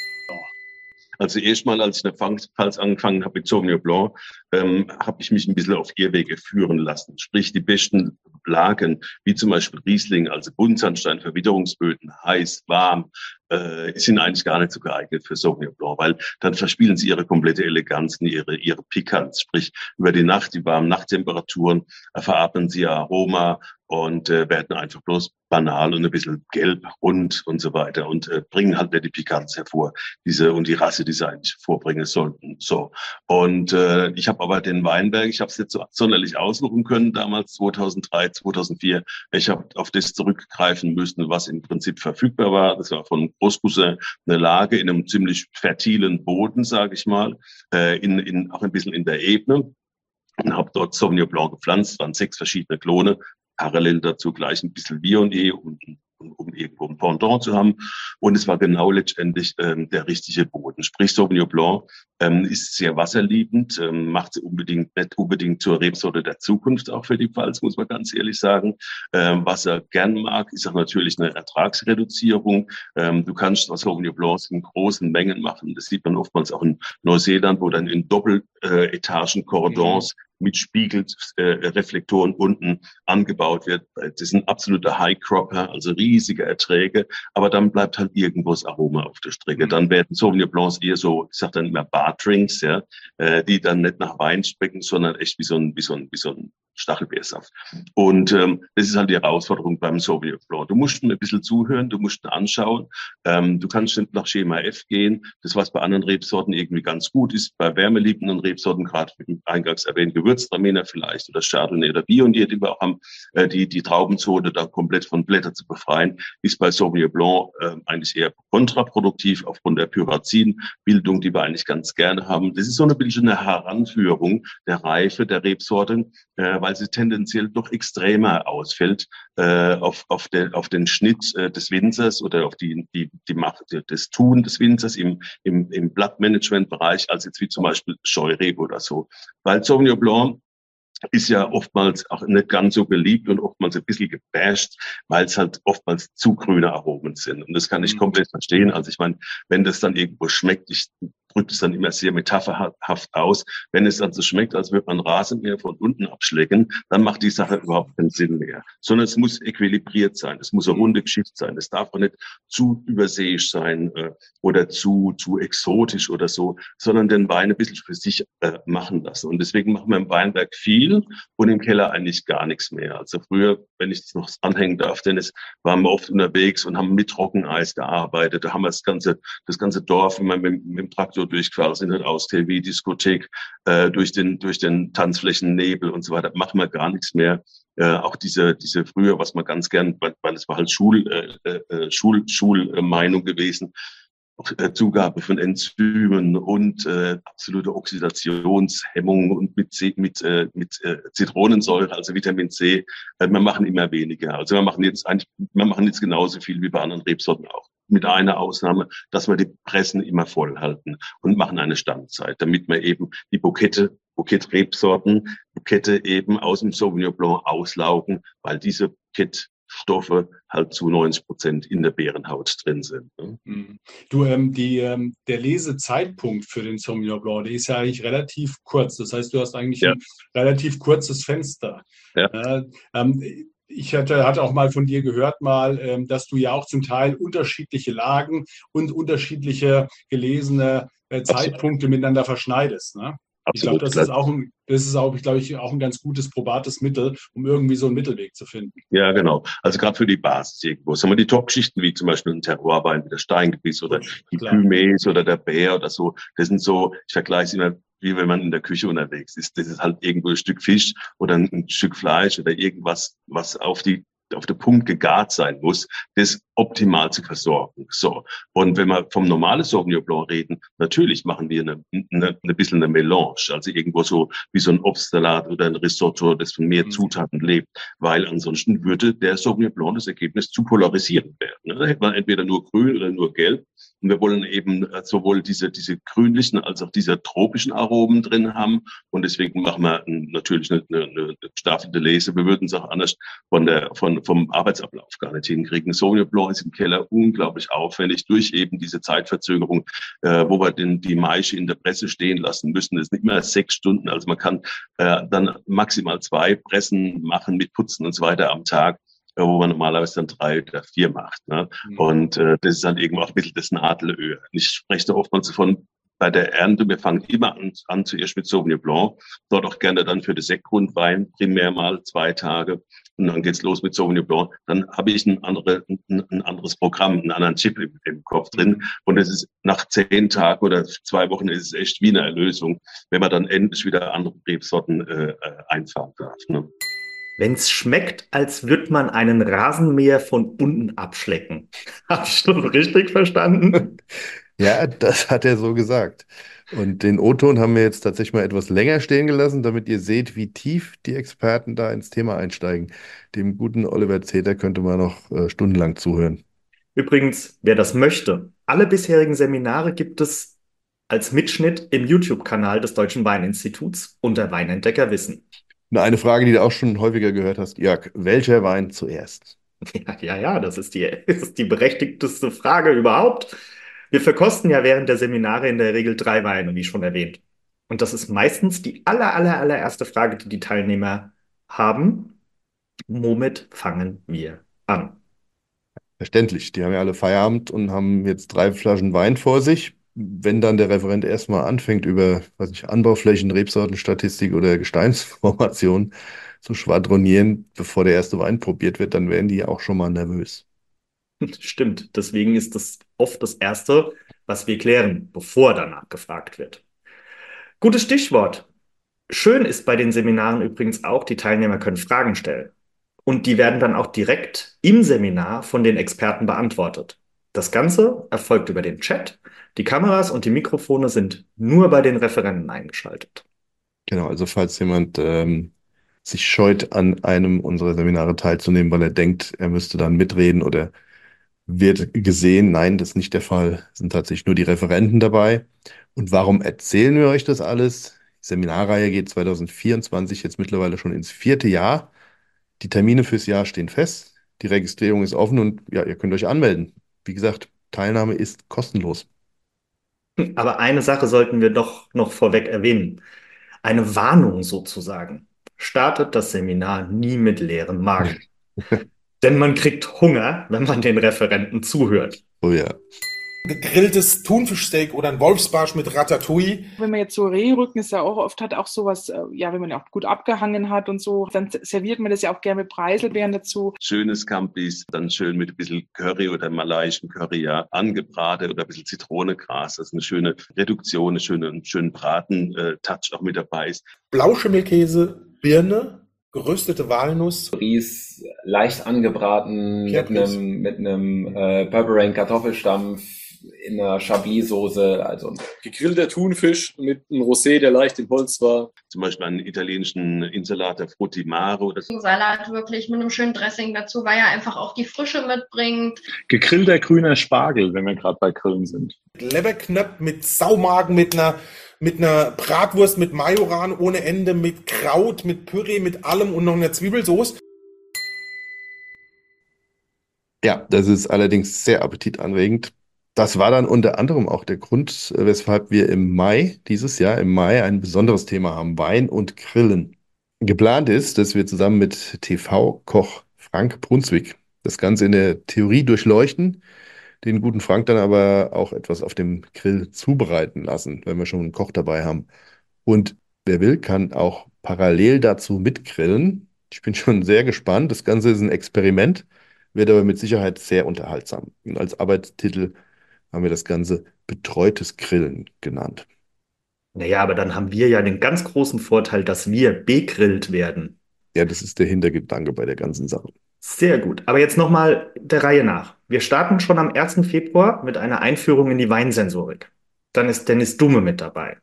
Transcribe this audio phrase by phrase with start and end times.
[1.19, 4.17] Also erstmal, als ich in der Pfalz angefangen habe mit Sauvignon Blanc,
[4.53, 7.17] ähm, habe ich mich ein bisschen auf Irrwege führen lassen.
[7.17, 13.09] Sprich, die besten Lagen, wie zum Beispiel Riesling, also Buntsandstein, Verwitterungsböden, heiß, warm,
[13.49, 17.25] äh, sind eigentlich gar nicht so geeignet für Sauvignon Blanc, weil dann verspielen sie ihre
[17.25, 19.41] komplette Eleganz ihre, ihre Pikanz.
[19.41, 25.01] Sprich, über die Nacht, die warmen Nachttemperaturen, äh, veratmen sie Aroma und äh, werden einfach
[25.01, 29.05] bloß banal und ein bisschen gelb, rund und so weiter und äh, bringen halt nicht
[29.05, 29.93] die Pikanz hervor,
[30.25, 32.55] diese und die Rasse, die sie eigentlich vorbringen sollten.
[32.59, 32.91] So
[33.27, 37.13] und äh, ich habe aber den Weinberg, ich habe es jetzt so sonderlich aussuchen können
[37.13, 39.03] damals 2003, 2004.
[39.31, 42.77] Ich habe auf das zurückgreifen müssen, was im Prinzip verfügbar war.
[42.77, 47.37] Das war von Großbusse eine Lage in einem ziemlich fertilen Boden, sage ich mal,
[47.73, 49.73] äh, in, in, auch ein bisschen in der Ebene
[50.43, 53.17] und habe dort Sauvignon Blanc gepflanzt, waren sechs verschiedene Klone,
[53.57, 55.81] parallel dazu gleich ein bisschen Viognier und
[56.31, 57.75] um irgendwo ein Pendant zu haben.
[58.19, 60.83] Und es war genau letztendlich ähm, der richtige Boden.
[60.83, 61.83] Sprich, Sauvignon Blanc
[62.19, 67.05] ähm, ist sehr wasserliebend, ähm, macht sie unbedingt nicht unbedingt zur Rebsorte der Zukunft auch
[67.05, 68.75] für die Pfalz, muss man ganz ehrlich sagen.
[69.13, 72.69] Ähm, was er gern mag, ist auch natürlich eine Ertragsreduzierung.
[72.95, 75.73] Ähm, du kannst was Sauvignon Blancs in großen Mengen machen.
[75.75, 80.57] Das sieht man oftmals auch in Neuseeland, wo dann in Doppeletagen äh, Cordons mhm mit
[80.57, 82.81] Spiegelreflektoren äh, unten
[83.13, 83.85] angebaut wird.
[83.95, 88.65] Das ist ein absoluter High Cropper, also riesige Erträge, aber dann bleibt halt irgendwo das
[88.65, 89.67] Aroma auf der Strecke.
[89.67, 92.81] Dann werden Sauvignon Blancs eher so, ich sag dann immer Bardrinks, ja,
[93.17, 96.09] äh, die dann nicht nach Wein schmecken, sondern echt wie so ein, wie so ein,
[96.11, 97.51] wie so ein Stachelbeersaft.
[97.93, 100.69] Und ähm, das ist halt die Herausforderung beim Sauvignon Blanc.
[100.69, 102.87] Du musst ein bisschen zuhören, du musst ihn anschauen.
[103.25, 105.23] Ähm, du kannst nicht nach Schema F gehen.
[105.43, 109.85] Das, was bei anderen Rebsorten irgendwie ganz gut ist, bei wärmeliebenden Rebsorten, gerade wie eingangs
[109.85, 112.99] erwähnt, Gewürztraminer vielleicht oder Chardonnay oder Viognier, die wir auch haben,
[113.33, 117.75] äh, die, die Traubenzone da komplett von Blätter zu befreien, ist bei Sauvignon Blanc äh,
[117.85, 122.53] eigentlich eher kontraproduktiv aufgrund der Pyrazin-Bildung, die wir eigentlich ganz gerne haben.
[122.53, 127.49] Das ist so eine bisschen eine Heranführung der Reife der Rebsorten, äh, weil sie tendenziell
[127.49, 132.55] doch extremer ausfällt äh, auf, auf, den, auf den Schnitt äh, des Winzers oder auf
[132.55, 137.47] die, die, die Macht, des Tun des Winzers im, im, im Blattmanagement-Bereich, als jetzt wie
[137.47, 139.07] zum Beispiel Scheurebe oder so.
[139.43, 140.39] Weil Sauvignon Blanc
[141.11, 145.37] ist ja oftmals auch nicht ganz so beliebt und oftmals ein bisschen gebasht, weil es
[145.37, 147.43] halt oftmals zu grüne Aromen sind.
[147.43, 147.99] Und das kann ich mhm.
[147.99, 148.71] komplett verstehen.
[148.71, 149.17] Also ich meine,
[149.49, 150.87] wenn das dann irgendwo schmeckt, ich
[151.33, 153.45] drückt es dann immer sehr metapherhaft aus.
[153.71, 157.29] Wenn es dann so schmeckt, als würde man Rasenmäher von unten abschlecken, dann macht die
[157.29, 158.63] Sache überhaupt keinen Sinn mehr.
[158.81, 160.37] Sondern es muss equilibriert sein.
[160.39, 161.57] Es muss eine runde Geschichte sein.
[161.57, 162.15] Es darf auch nicht
[162.47, 167.75] zu überseeisch sein äh, oder zu, zu exotisch oder so, sondern den Wein ein bisschen
[167.75, 169.27] für sich äh, machen lassen.
[169.27, 171.03] Und deswegen machen wir im Weinberg viel
[171.35, 172.97] und im Keller eigentlich gar nichts mehr.
[172.99, 175.31] Also früher, wenn ich das noch anhängen darf, denn es
[175.63, 178.43] waren wir oft unterwegs und haben mit Trockeneis gearbeitet.
[178.43, 181.75] Da haben wir das ganze, das ganze Dorf immer mit, mit dem Traktor so durchgefahren
[181.75, 183.29] sind, halt aus TV, Diskothek,
[183.65, 187.43] äh, durch den, durch den Tanzflächennebel und so weiter, machen wir gar nichts mehr.
[187.75, 191.07] Äh, auch diese, diese früher, was man ganz gern, weil, es war halt Schul,
[191.43, 193.73] äh, äh, Schul, Schulmeinung gewesen,
[194.57, 201.95] äh, Zugabe von Enzymen und äh, absolute Oxidationshemmung und mit, mit, äh, mit äh, Zitronensäure,
[201.95, 202.85] also Vitamin C,
[203.19, 204.37] äh, wir machen immer weniger.
[204.37, 207.72] Also wir machen jetzt eigentlich, wir machen jetzt genauso viel wie bei anderen Rebsorten auch
[207.87, 212.67] mit einer Ausnahme, dass wir die Pressen immer voll halten und machen eine Standzeit, damit
[212.67, 220.29] wir eben die Bukette, Bouquet-Rebsorten, Bukette eben aus dem Sauvignon Blanc auslaugen, weil diese Bouquet-Stoffe
[220.49, 223.11] halt zu 90 Prozent in der Beerenhaut drin sind.
[223.19, 223.39] Ne?
[223.43, 223.79] Mhm.
[224.09, 228.57] Du, ähm, die, ähm, der Lesezeitpunkt für den Sauvignon Blanc, der ist ja eigentlich relativ
[228.63, 228.97] kurz.
[228.97, 229.91] Das heißt, du hast eigentlich ja.
[229.91, 229.99] ein
[230.35, 231.83] relativ kurzes Fenster.
[232.15, 232.27] Ja.
[232.27, 236.51] Äh, ähm, ich hatte, hatte auch mal von dir gehört, mal, ähm, dass du ja
[236.51, 242.95] auch zum Teil unterschiedliche Lagen und unterschiedliche gelesene äh, Zeitpunkte miteinander verschneidest.
[242.95, 243.17] Ne?
[243.45, 243.55] Absolut.
[243.55, 246.29] Ich glaube, das ist auch ein, das ist auch, glaube ich, auch ein ganz gutes
[246.29, 248.79] probates Mittel, um irgendwie so einen Mittelweg zu finden.
[248.89, 249.43] Ja, genau.
[249.61, 250.95] Also gerade für die Basis irgendwo.
[250.95, 255.07] Sagen wir die Top-Schichten, wie zum Beispiel ein Terroirwein wie der Steingebiss oder die Pymés
[255.07, 258.41] oder der Bär oder so, das sind so, ich vergleiche es immer wie wenn man
[258.41, 259.57] in der Küche unterwegs ist.
[259.57, 263.81] Das ist halt irgendwo ein Stück Fisch oder ein Stück Fleisch oder irgendwas, was auf
[263.81, 267.87] die auf den Punkt gegart sein muss, das optimal zu versorgen.
[267.89, 268.23] So.
[268.53, 272.83] Und wenn wir vom normalen Sauvignon Blanc reden, natürlich machen wir eine, eine, eine bisschen
[272.83, 276.85] eine Melange, also irgendwo so wie so ein Obstsalat oder ein Risotto, das von mehr
[276.85, 276.91] mhm.
[276.91, 277.67] Zutaten lebt,
[277.99, 281.79] weil ansonsten würde der Sauvignon Blanc das Ergebnis zu polarisieren werden.
[281.79, 283.65] Da hätte man entweder nur grün oder nur gelb.
[284.03, 288.53] Und wir wollen eben äh, sowohl diese, diese grünlichen als auch diese tropischen Aromen drin
[288.53, 288.81] haben.
[289.11, 292.35] Und deswegen machen wir natürlich eine, eine, eine gestaffelte Lese.
[292.35, 293.15] Wir würden es auch anders
[293.49, 295.93] von der, von, vom Arbeitsablauf gar nicht hinkriegen.
[296.29, 299.85] Blanc ist im Keller unglaublich aufwendig durch eben diese Zeitverzögerung,
[300.21, 302.97] äh, wo wir den, die Maische in der Presse stehen lassen müssen.
[302.97, 304.09] Das ist nicht mehr sechs Stunden.
[304.09, 304.61] Also man kann
[304.97, 308.99] äh, dann maximal zwei Pressen machen mit Putzen und so weiter am Tag
[309.35, 311.39] wo man normalerweise dann drei oder vier macht.
[311.47, 311.69] Ne?
[311.89, 311.97] Mhm.
[311.97, 314.39] Und äh, das ist dann eben auch ein bisschen das Nadelöhr.
[314.51, 315.87] Ich spreche da oftmals von
[316.23, 320.05] bei der Ernte, wir fangen immer an, an zuerst mit Sauvignon Blanc, dort auch gerne
[320.05, 322.81] dann für den Sektgrundwein primär mal zwei Tage
[323.17, 324.49] und dann geht's los mit Sauvignon Blanc.
[324.65, 328.49] Dann habe ich ein, andere, ein, ein, anderes Programm, einen anderen Chip im, im Kopf
[328.51, 332.21] drin und es ist nach zehn Tagen oder zwei Wochen ist es echt wie eine
[332.21, 336.37] Erlösung, wenn man dann endlich wieder andere Rebsorten äh, äh einfahren darf.
[336.47, 336.69] Ne?
[337.37, 341.69] Wenn es schmeckt, als würde man einen Rasenmäher von unten abschlecken.
[342.09, 343.97] Habe ich das richtig verstanden?
[344.59, 346.27] Ja, das hat er so gesagt.
[346.71, 350.35] Und den O-Ton haben wir jetzt tatsächlich mal etwas länger stehen gelassen, damit ihr seht,
[350.35, 352.93] wie tief die Experten da ins Thema einsteigen.
[353.35, 356.43] Dem guten Oliver Zeter könnte man noch äh, stundenlang zuhören.
[356.95, 360.57] Übrigens, wer das möchte, alle bisherigen Seminare gibt es
[361.07, 365.47] als Mitschnitt im YouTube-Kanal des Deutschen Weininstituts unter Weinentdecker Wissen.
[365.95, 369.57] Eine Frage, die du auch schon häufiger gehört hast, Jörg, welcher Wein zuerst?
[369.93, 373.57] Ja, ja, ja das, ist die, das ist die berechtigteste Frage überhaupt.
[374.11, 377.41] Wir verkosten ja während der Seminare in der Regel drei Weine, wie schon erwähnt.
[377.89, 381.33] Und das ist meistens die aller, aller, allererste Frage, die die Teilnehmer
[381.67, 382.39] haben.
[383.07, 385.17] Womit fangen wir an?
[386.17, 386.71] Verständlich.
[386.71, 389.95] Die haben ja alle Feierabend und haben jetzt drei Flaschen Wein vor sich.
[390.15, 396.13] Wenn dann der Referent erstmal anfängt, über weiß nicht, Anbauflächen, Rebsortenstatistik oder Gesteinsformation
[396.61, 400.67] zu schwadronieren, bevor der erste Wein probiert wird, dann werden die auch schon mal nervös.
[401.59, 402.15] Stimmt.
[402.15, 404.13] Deswegen ist das oft das Erste,
[404.45, 406.83] was wir klären, bevor danach gefragt wird.
[407.79, 408.67] Gutes Stichwort.
[409.31, 412.71] Schön ist bei den Seminaren übrigens auch, die Teilnehmer können Fragen stellen.
[413.25, 417.19] Und die werden dann auch direkt im Seminar von den Experten beantwortet.
[417.53, 419.39] Das Ganze erfolgt über den Chat.
[419.77, 423.45] Die Kameras und die Mikrofone sind nur bei den Referenten eingeschaltet.
[424.07, 425.73] Genau, also falls jemand ähm,
[426.23, 430.91] sich scheut, an einem unserer Seminare teilzunehmen, weil er denkt, er müsste dann mitreden oder
[431.67, 433.87] wird gesehen, nein, das ist nicht der Fall.
[433.93, 435.65] Es sind tatsächlich nur die Referenten dabei.
[436.15, 438.17] Und warum erzählen wir euch das alles?
[438.43, 442.11] Die Seminarreihe geht 2024 jetzt mittlerweile schon ins vierte Jahr.
[442.83, 444.35] Die Termine fürs Jahr stehen fest.
[444.61, 446.93] Die Registrierung ist offen und ja, ihr könnt euch anmelden.
[447.25, 449.27] Wie gesagt, Teilnahme ist kostenlos.
[450.55, 453.21] Aber eine Sache sollten wir doch noch vorweg erwähnen.
[453.81, 455.47] Eine Warnung sozusagen.
[455.77, 458.39] Startet das Seminar nie mit leerem Magen.
[459.43, 462.43] Denn man kriegt Hunger, wenn man den Referenten zuhört.
[462.61, 462.93] Oh ja.
[463.65, 466.83] Gegrilltes Thunfischsteak oder ein Wolfsbarsch mit Ratatouille.
[466.97, 469.79] Wenn man jetzt so Rehrücken ist ja auch oft hat auch sowas, äh, ja, wenn
[469.79, 472.81] man ja auch gut abgehangen hat und so, dann serviert man das ja auch gerne
[472.81, 473.93] mit Preiselbeeren dazu.
[474.01, 478.87] Schönes Campis, dann schön mit ein bisschen Curry oder malaiischen Curry, ja, angebraten oder ein
[478.87, 479.95] bisschen Zitronengras.
[479.95, 484.03] Das ist eine schöne Reduktion, eine schöne, einen schönen Braten-Touch auch mit dabei ist.
[484.29, 487.71] Blauschimmelkäse, Birne, geröstete Walnuss.
[487.79, 493.23] Ries leicht angebraten mit einem, mit einem äh, Purple Rain Kartoffelstampf
[493.85, 495.25] in einer Chablis-Soße.
[495.25, 498.91] Also gegrillter Thunfisch mit einem Rosé, der leicht im Holz war.
[499.09, 501.83] Zum Beispiel einen italienischen Insalata Frutti Mare.
[501.83, 506.19] Oder Salat wirklich mit einem schönen Dressing dazu, weil er einfach auch die Frische mitbringt.
[506.47, 509.15] Gegrillter grüner Spargel, wenn wir gerade bei Grillen sind.
[509.39, 511.55] Leberknöpf mit Saumagen, mit einer
[511.99, 516.73] mit einer Bratwurst mit Majoran ohne Ende, mit Kraut, mit Püree, mit allem und noch
[516.73, 517.55] einer Zwiebelsauce.
[520.65, 522.93] Ja, das ist allerdings sehr appetitanregend.
[523.35, 527.51] Das war dann unter anderem auch der Grund, weshalb wir im Mai, dieses Jahr im
[527.53, 530.15] Mai, ein besonderes Thema haben, Wein und Grillen.
[530.59, 536.81] Geplant ist, dass wir zusammen mit TV-Koch Frank Brunswick das Ganze in der Theorie durchleuchten
[537.45, 541.59] den guten Frank dann aber auch etwas auf dem Grill zubereiten lassen, wenn wir schon
[541.61, 542.47] einen Koch dabei haben.
[543.05, 546.69] Und wer will, kann auch parallel dazu mitgrillen.
[546.91, 548.11] Ich bin schon sehr gespannt.
[548.11, 549.45] Das Ganze ist ein Experiment,
[549.93, 551.71] wird aber mit Sicherheit sehr unterhaltsam.
[551.85, 552.93] Und als Arbeitstitel
[553.53, 556.27] haben wir das Ganze betreutes Grillen genannt.
[557.13, 561.19] Naja, aber dann haben wir ja den ganz großen Vorteil, dass wir begrillt werden.
[561.55, 563.49] Ja, das ist der Hintergedanke bei der ganzen Sache.
[563.79, 564.41] Sehr gut.
[564.47, 566.15] Aber jetzt nochmal der Reihe nach.
[566.27, 567.45] Wir starten schon am 1.
[567.45, 569.91] Februar mit einer Einführung in die Weinsensorik.
[570.31, 571.77] Dann ist Dennis Dumme mit dabei.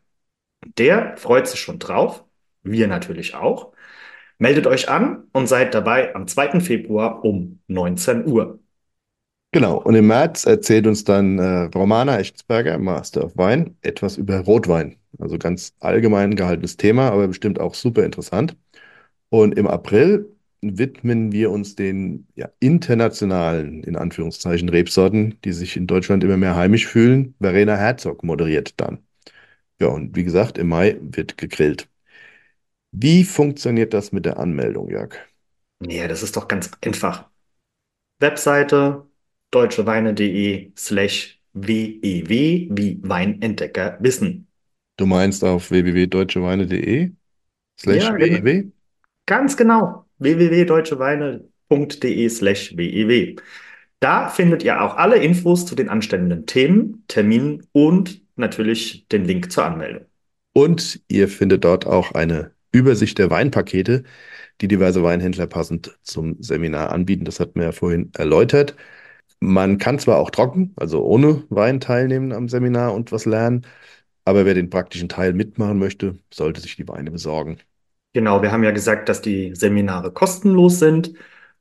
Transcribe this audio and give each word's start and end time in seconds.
Der 0.79 1.17
freut 1.17 1.47
sich 1.47 1.61
schon 1.61 1.79
drauf. 1.79 2.25
Wir 2.63 2.89
natürlich 2.89 3.35
auch. 3.35 3.73
Meldet 4.39 4.67
euch 4.67 4.89
an 4.89 5.29
und 5.33 5.47
seid 5.47 5.75
dabei 5.75 6.15
am 6.15 6.27
2. 6.27 6.61
Februar 6.61 7.25
um 7.25 7.61
19 7.69 8.27
Uhr. 8.27 8.59
Genau, 9.53 9.79
und 9.83 9.97
im 9.97 10.07
März 10.07 10.47
erzählt 10.47 10.87
uns 10.87 11.03
dann 11.03 11.39
äh, 11.39 11.65
Romana 11.75 12.19
Echtensberger, 12.21 12.79
Master 12.79 13.25
of 13.25 13.37
Wine, 13.37 13.75
etwas 13.83 14.17
über 14.17 14.39
Rotwein. 14.41 14.97
Also 15.19 15.39
ganz 15.39 15.75
allgemein 15.81 16.37
gehaltenes 16.37 16.77
Thema, 16.77 17.11
aber 17.11 17.27
bestimmt 17.27 17.59
auch 17.59 17.75
super 17.75 18.05
interessant. 18.05 18.57
Und 19.31 19.59
im 19.59 19.67
April 19.67 20.29
widmen 20.63 21.33
wir 21.33 21.51
uns 21.51 21.77
den 21.77 22.29
ja, 22.37 22.51
internationalen, 22.61 23.83
in 23.85 23.97
Anführungszeichen, 23.97 24.69
Rebsorten, 24.69 25.39
die 25.45 25.53
sich 25.53 25.77
in 25.77 25.87
Deutschland 25.89 26.25
immer 26.25 26.37
mehr 26.37 26.57
heimisch 26.57 26.87
fühlen. 26.87 27.35
Verena 27.41 27.77
Herzog 27.77 28.25
moderiert 28.25 28.75
dann. 28.81 29.01
Ja, 29.81 29.89
und 29.89 30.17
wie 30.17 30.25
gesagt, 30.25 30.59
im 30.59 30.69
Mai 30.69 30.99
wird 31.01 31.39
gegrillt. 31.39 31.89
Wie 32.93 33.25
funktioniert 33.25 33.95
das 33.95 34.13
mit 34.13 34.27
der 34.27 34.39
Anmeldung, 34.39 34.89
Jörg? 34.91 35.17
Ja, 35.81 36.09
das 36.09 36.23
ist 36.23 36.37
doch 36.37 36.49
ganz 36.49 36.71
einfach. 36.83 37.29
Webseite 38.21 39.10
deutscheweine.de 39.51 40.73
slash 40.77 41.41
wew 41.53 42.69
wie 42.73 42.99
Weinentdecker 43.03 43.99
wissen. 44.01 44.47
Du 44.97 45.05
meinst 45.07 45.45
auf 45.45 45.71
www.deutscheweine.de 45.71 47.11
slash 47.79 48.05
ja, 48.05 48.15
wew? 48.15 48.41
Genau. 48.43 48.73
Ganz 49.27 49.57
genau. 49.57 50.07
www.deutscheweine.de 50.19 52.29
slash 52.29 52.77
wew. 52.77 53.37
Da 54.01 54.29
findet 54.29 54.63
ihr 54.63 54.83
auch 54.83 54.97
alle 54.97 55.17
Infos 55.17 55.67
zu 55.67 55.75
den 55.75 55.89
anstehenden 55.89 56.47
Themen, 56.47 57.05
Terminen 57.07 57.67
und 57.73 58.23
natürlich 58.37 59.07
den 59.09 59.25
Link 59.25 59.51
zur 59.53 59.67
Anmeldung. 59.67 60.07
Und 60.53 61.01
ihr 61.09 61.29
findet 61.29 61.65
dort 61.65 61.87
auch 61.87 62.13
eine 62.13 62.53
Übersicht 62.73 63.19
der 63.19 63.31
Weinpakete, 63.31 64.05
die 64.61 64.69
diverse 64.69 65.03
Weinhändler 65.03 65.47
passend 65.47 65.99
zum 66.03 66.37
Seminar 66.43 66.93
anbieten. 66.93 67.25
Das 67.25 67.41
hat 67.41 67.57
mir 67.57 67.65
ja 67.65 67.73
vorhin 67.73 68.13
erläutert. 68.17 68.77
Man 69.40 69.79
kann 69.79 69.98
zwar 69.98 70.18
auch 70.18 70.31
trocken, 70.31 70.74
also 70.76 71.03
ohne 71.03 71.44
Wein 71.48 71.81
teilnehmen 71.81 72.33
am 72.33 72.48
Seminar 72.48 72.94
und 72.94 73.11
was 73.11 73.24
lernen, 73.24 73.66
aber 74.24 74.44
wer 74.44 74.55
den 74.55 74.70
praktischen 74.70 75.09
Teil 75.09 75.33
mitmachen 75.33 75.79
möchte, 75.79 76.18
sollte 76.33 76.61
sich 76.61 76.76
die 76.76 76.87
Weine 76.88 77.11
besorgen. 77.11 77.59
Genau, 78.12 78.42
wir 78.42 78.53
haben 78.53 78.64
ja 78.64 78.70
gesagt, 78.72 79.09
dass 79.09 79.22
die 79.22 79.55
Seminare 79.55 80.12
kostenlos 80.12 80.79
sind. 80.79 81.14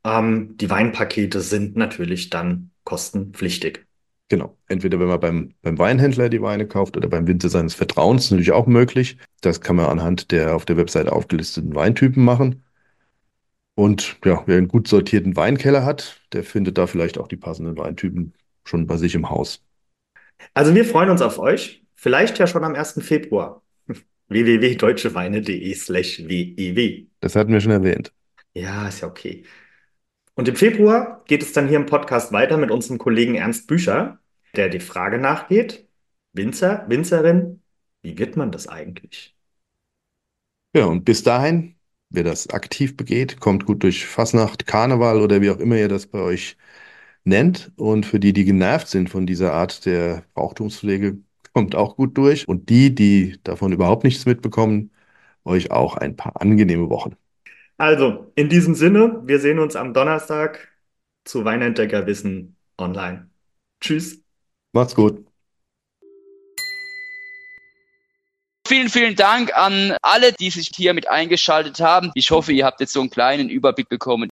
Ähm, 0.04 0.58
die 0.58 0.70
Weinpakete 0.70 1.42
sind 1.42 1.78
natürlich 1.78 2.30
dann 2.30 2.72
kostenpflichtig. 2.84 3.86
Genau. 4.30 4.58
Entweder 4.68 5.00
wenn 5.00 5.08
man 5.08 5.20
beim, 5.20 5.54
beim 5.62 5.78
Weinhändler 5.80 6.30
die 6.30 6.42
Weine 6.42 6.68
kauft 6.68 6.98
oder 6.98 7.08
beim 7.08 7.28
Winzer 7.28 7.50
seines 7.50 7.74
Vertrauens, 7.74 8.30
natürlich 8.30 8.52
auch 8.52 8.68
möglich. 8.68 9.18
Das 9.42 9.62
kann 9.62 9.76
man 9.76 9.88
anhand 9.88 10.32
der 10.32 10.56
auf 10.56 10.66
der 10.66 10.78
Website 10.78 11.10
aufgelisteten 11.10 11.74
Weintypen 11.76 12.24
machen. 12.24 12.64
Und 13.80 14.18
ja, 14.26 14.44
wer 14.46 14.58
einen 14.58 14.68
gut 14.68 14.90
sortierten 14.90 15.38
Weinkeller 15.38 15.86
hat, 15.86 16.20
der 16.34 16.44
findet 16.44 16.78
da 16.78 16.86
vielleicht 16.86 17.18
auch 17.18 17.30
die 17.30 17.38
passenden 17.38 17.78
Weintypen 17.78 18.34
schon 18.66 18.88
bei 18.88 18.98
sich 18.98 19.16
im 19.16 19.30
Haus. 19.30 19.64
Also 20.54 20.76
wir 20.76 20.84
freuen 20.84 21.10
uns 21.10 21.22
auf 21.22 21.40
euch. 21.40 21.82
Vielleicht 21.96 22.38
ja 22.40 22.46
schon 22.46 22.66
am 22.66 22.76
1. 22.76 23.00
Februar. 23.02 23.64
www.deutscheweine.de 24.28 25.74
slash 25.76 26.20
wew. 26.28 27.06
Das 27.22 27.38
hatten 27.38 27.54
wir 27.54 27.62
schon 27.62 27.72
erwähnt. 27.72 28.12
Ja, 28.54 28.86
ist 28.86 29.00
ja 29.00 29.08
okay. 29.08 29.46
Und 30.34 30.50
im 30.50 30.58
Februar 30.58 31.24
geht 31.28 31.42
es 31.42 31.54
dann 31.54 31.70
hier 31.70 31.78
im 31.78 31.86
Podcast 31.86 32.34
weiter 32.34 32.58
mit 32.58 32.72
unserem 32.72 32.98
Kollegen 32.98 33.36
Ernst 33.36 33.66
Bücher, 33.66 34.20
der 34.58 34.68
die 34.68 34.82
Frage 34.82 35.20
nachgeht, 35.20 35.88
Winzer, 36.34 36.86
Winzerin, 36.90 37.62
wie 38.02 38.18
wird 38.20 38.36
man 38.36 38.52
das 38.52 38.68
eigentlich? 38.68 39.38
Ja, 40.76 40.84
und 40.84 41.06
bis 41.06 41.24
dahin 41.24 41.79
wer 42.10 42.24
das 42.24 42.50
aktiv 42.50 42.98
begeht, 42.98 43.40
kommt 43.40 43.66
gut 43.66 43.84
durch 43.84 44.06
Fasnacht, 44.06 44.68
Karneval 44.68 45.22
oder 45.22 45.42
wie 45.42 45.50
auch 45.52 45.60
immer 45.60 45.78
ihr 45.78 45.88
das 45.90 46.08
bei 46.08 46.20
euch 46.20 46.58
nennt. 47.24 47.72
Und 47.78 48.06
für 48.06 48.20
die, 48.20 48.34
die 48.34 48.46
genervt 48.46 48.88
sind 48.90 49.10
von 49.10 49.26
dieser 49.28 49.54
Art 49.54 49.86
der 49.86 50.24
Brauchtumspflege, 50.34 51.20
kommt 51.54 51.76
auch 51.76 51.96
gut 51.98 52.18
durch. 52.18 52.48
Und 52.48 52.70
die, 52.70 52.94
die 52.96 53.40
davon 53.44 53.72
überhaupt 53.74 54.04
nichts 54.04 54.26
mitbekommen, 54.26 54.92
euch 55.46 55.72
auch 55.72 55.98
ein 55.98 56.16
paar 56.16 56.42
angenehme 56.42 56.90
Wochen. 56.90 57.16
Also, 57.78 58.32
in 58.36 58.50
diesem 58.50 58.76
Sinne, 58.76 59.22
wir 59.26 59.40
sehen 59.40 59.60
uns 59.60 59.76
am 59.76 59.94
Donnerstag 59.94 60.70
zu 61.24 61.46
Weinentdecker 61.46 62.06
Wissen 62.08 62.58
online. 62.78 63.30
Tschüss. 63.82 64.24
Macht's 64.74 64.96
gut. 64.96 65.29
Vielen, 68.70 68.90
vielen 68.90 69.16
Dank 69.16 69.58
an 69.58 69.98
alle, 70.04 70.32
die 70.32 70.52
sich 70.52 70.70
hier 70.76 70.94
mit 70.94 71.10
eingeschaltet 71.10 71.80
haben. 71.80 72.12
Ich 72.14 72.30
hoffe, 72.30 72.54
ihr 72.54 72.68
habt 72.68 72.80
jetzt 72.82 72.94
so 72.94 73.00
einen 73.00 73.10
kleinen 73.10 73.50
Überblick 73.50 73.90
bekommen 73.90 74.30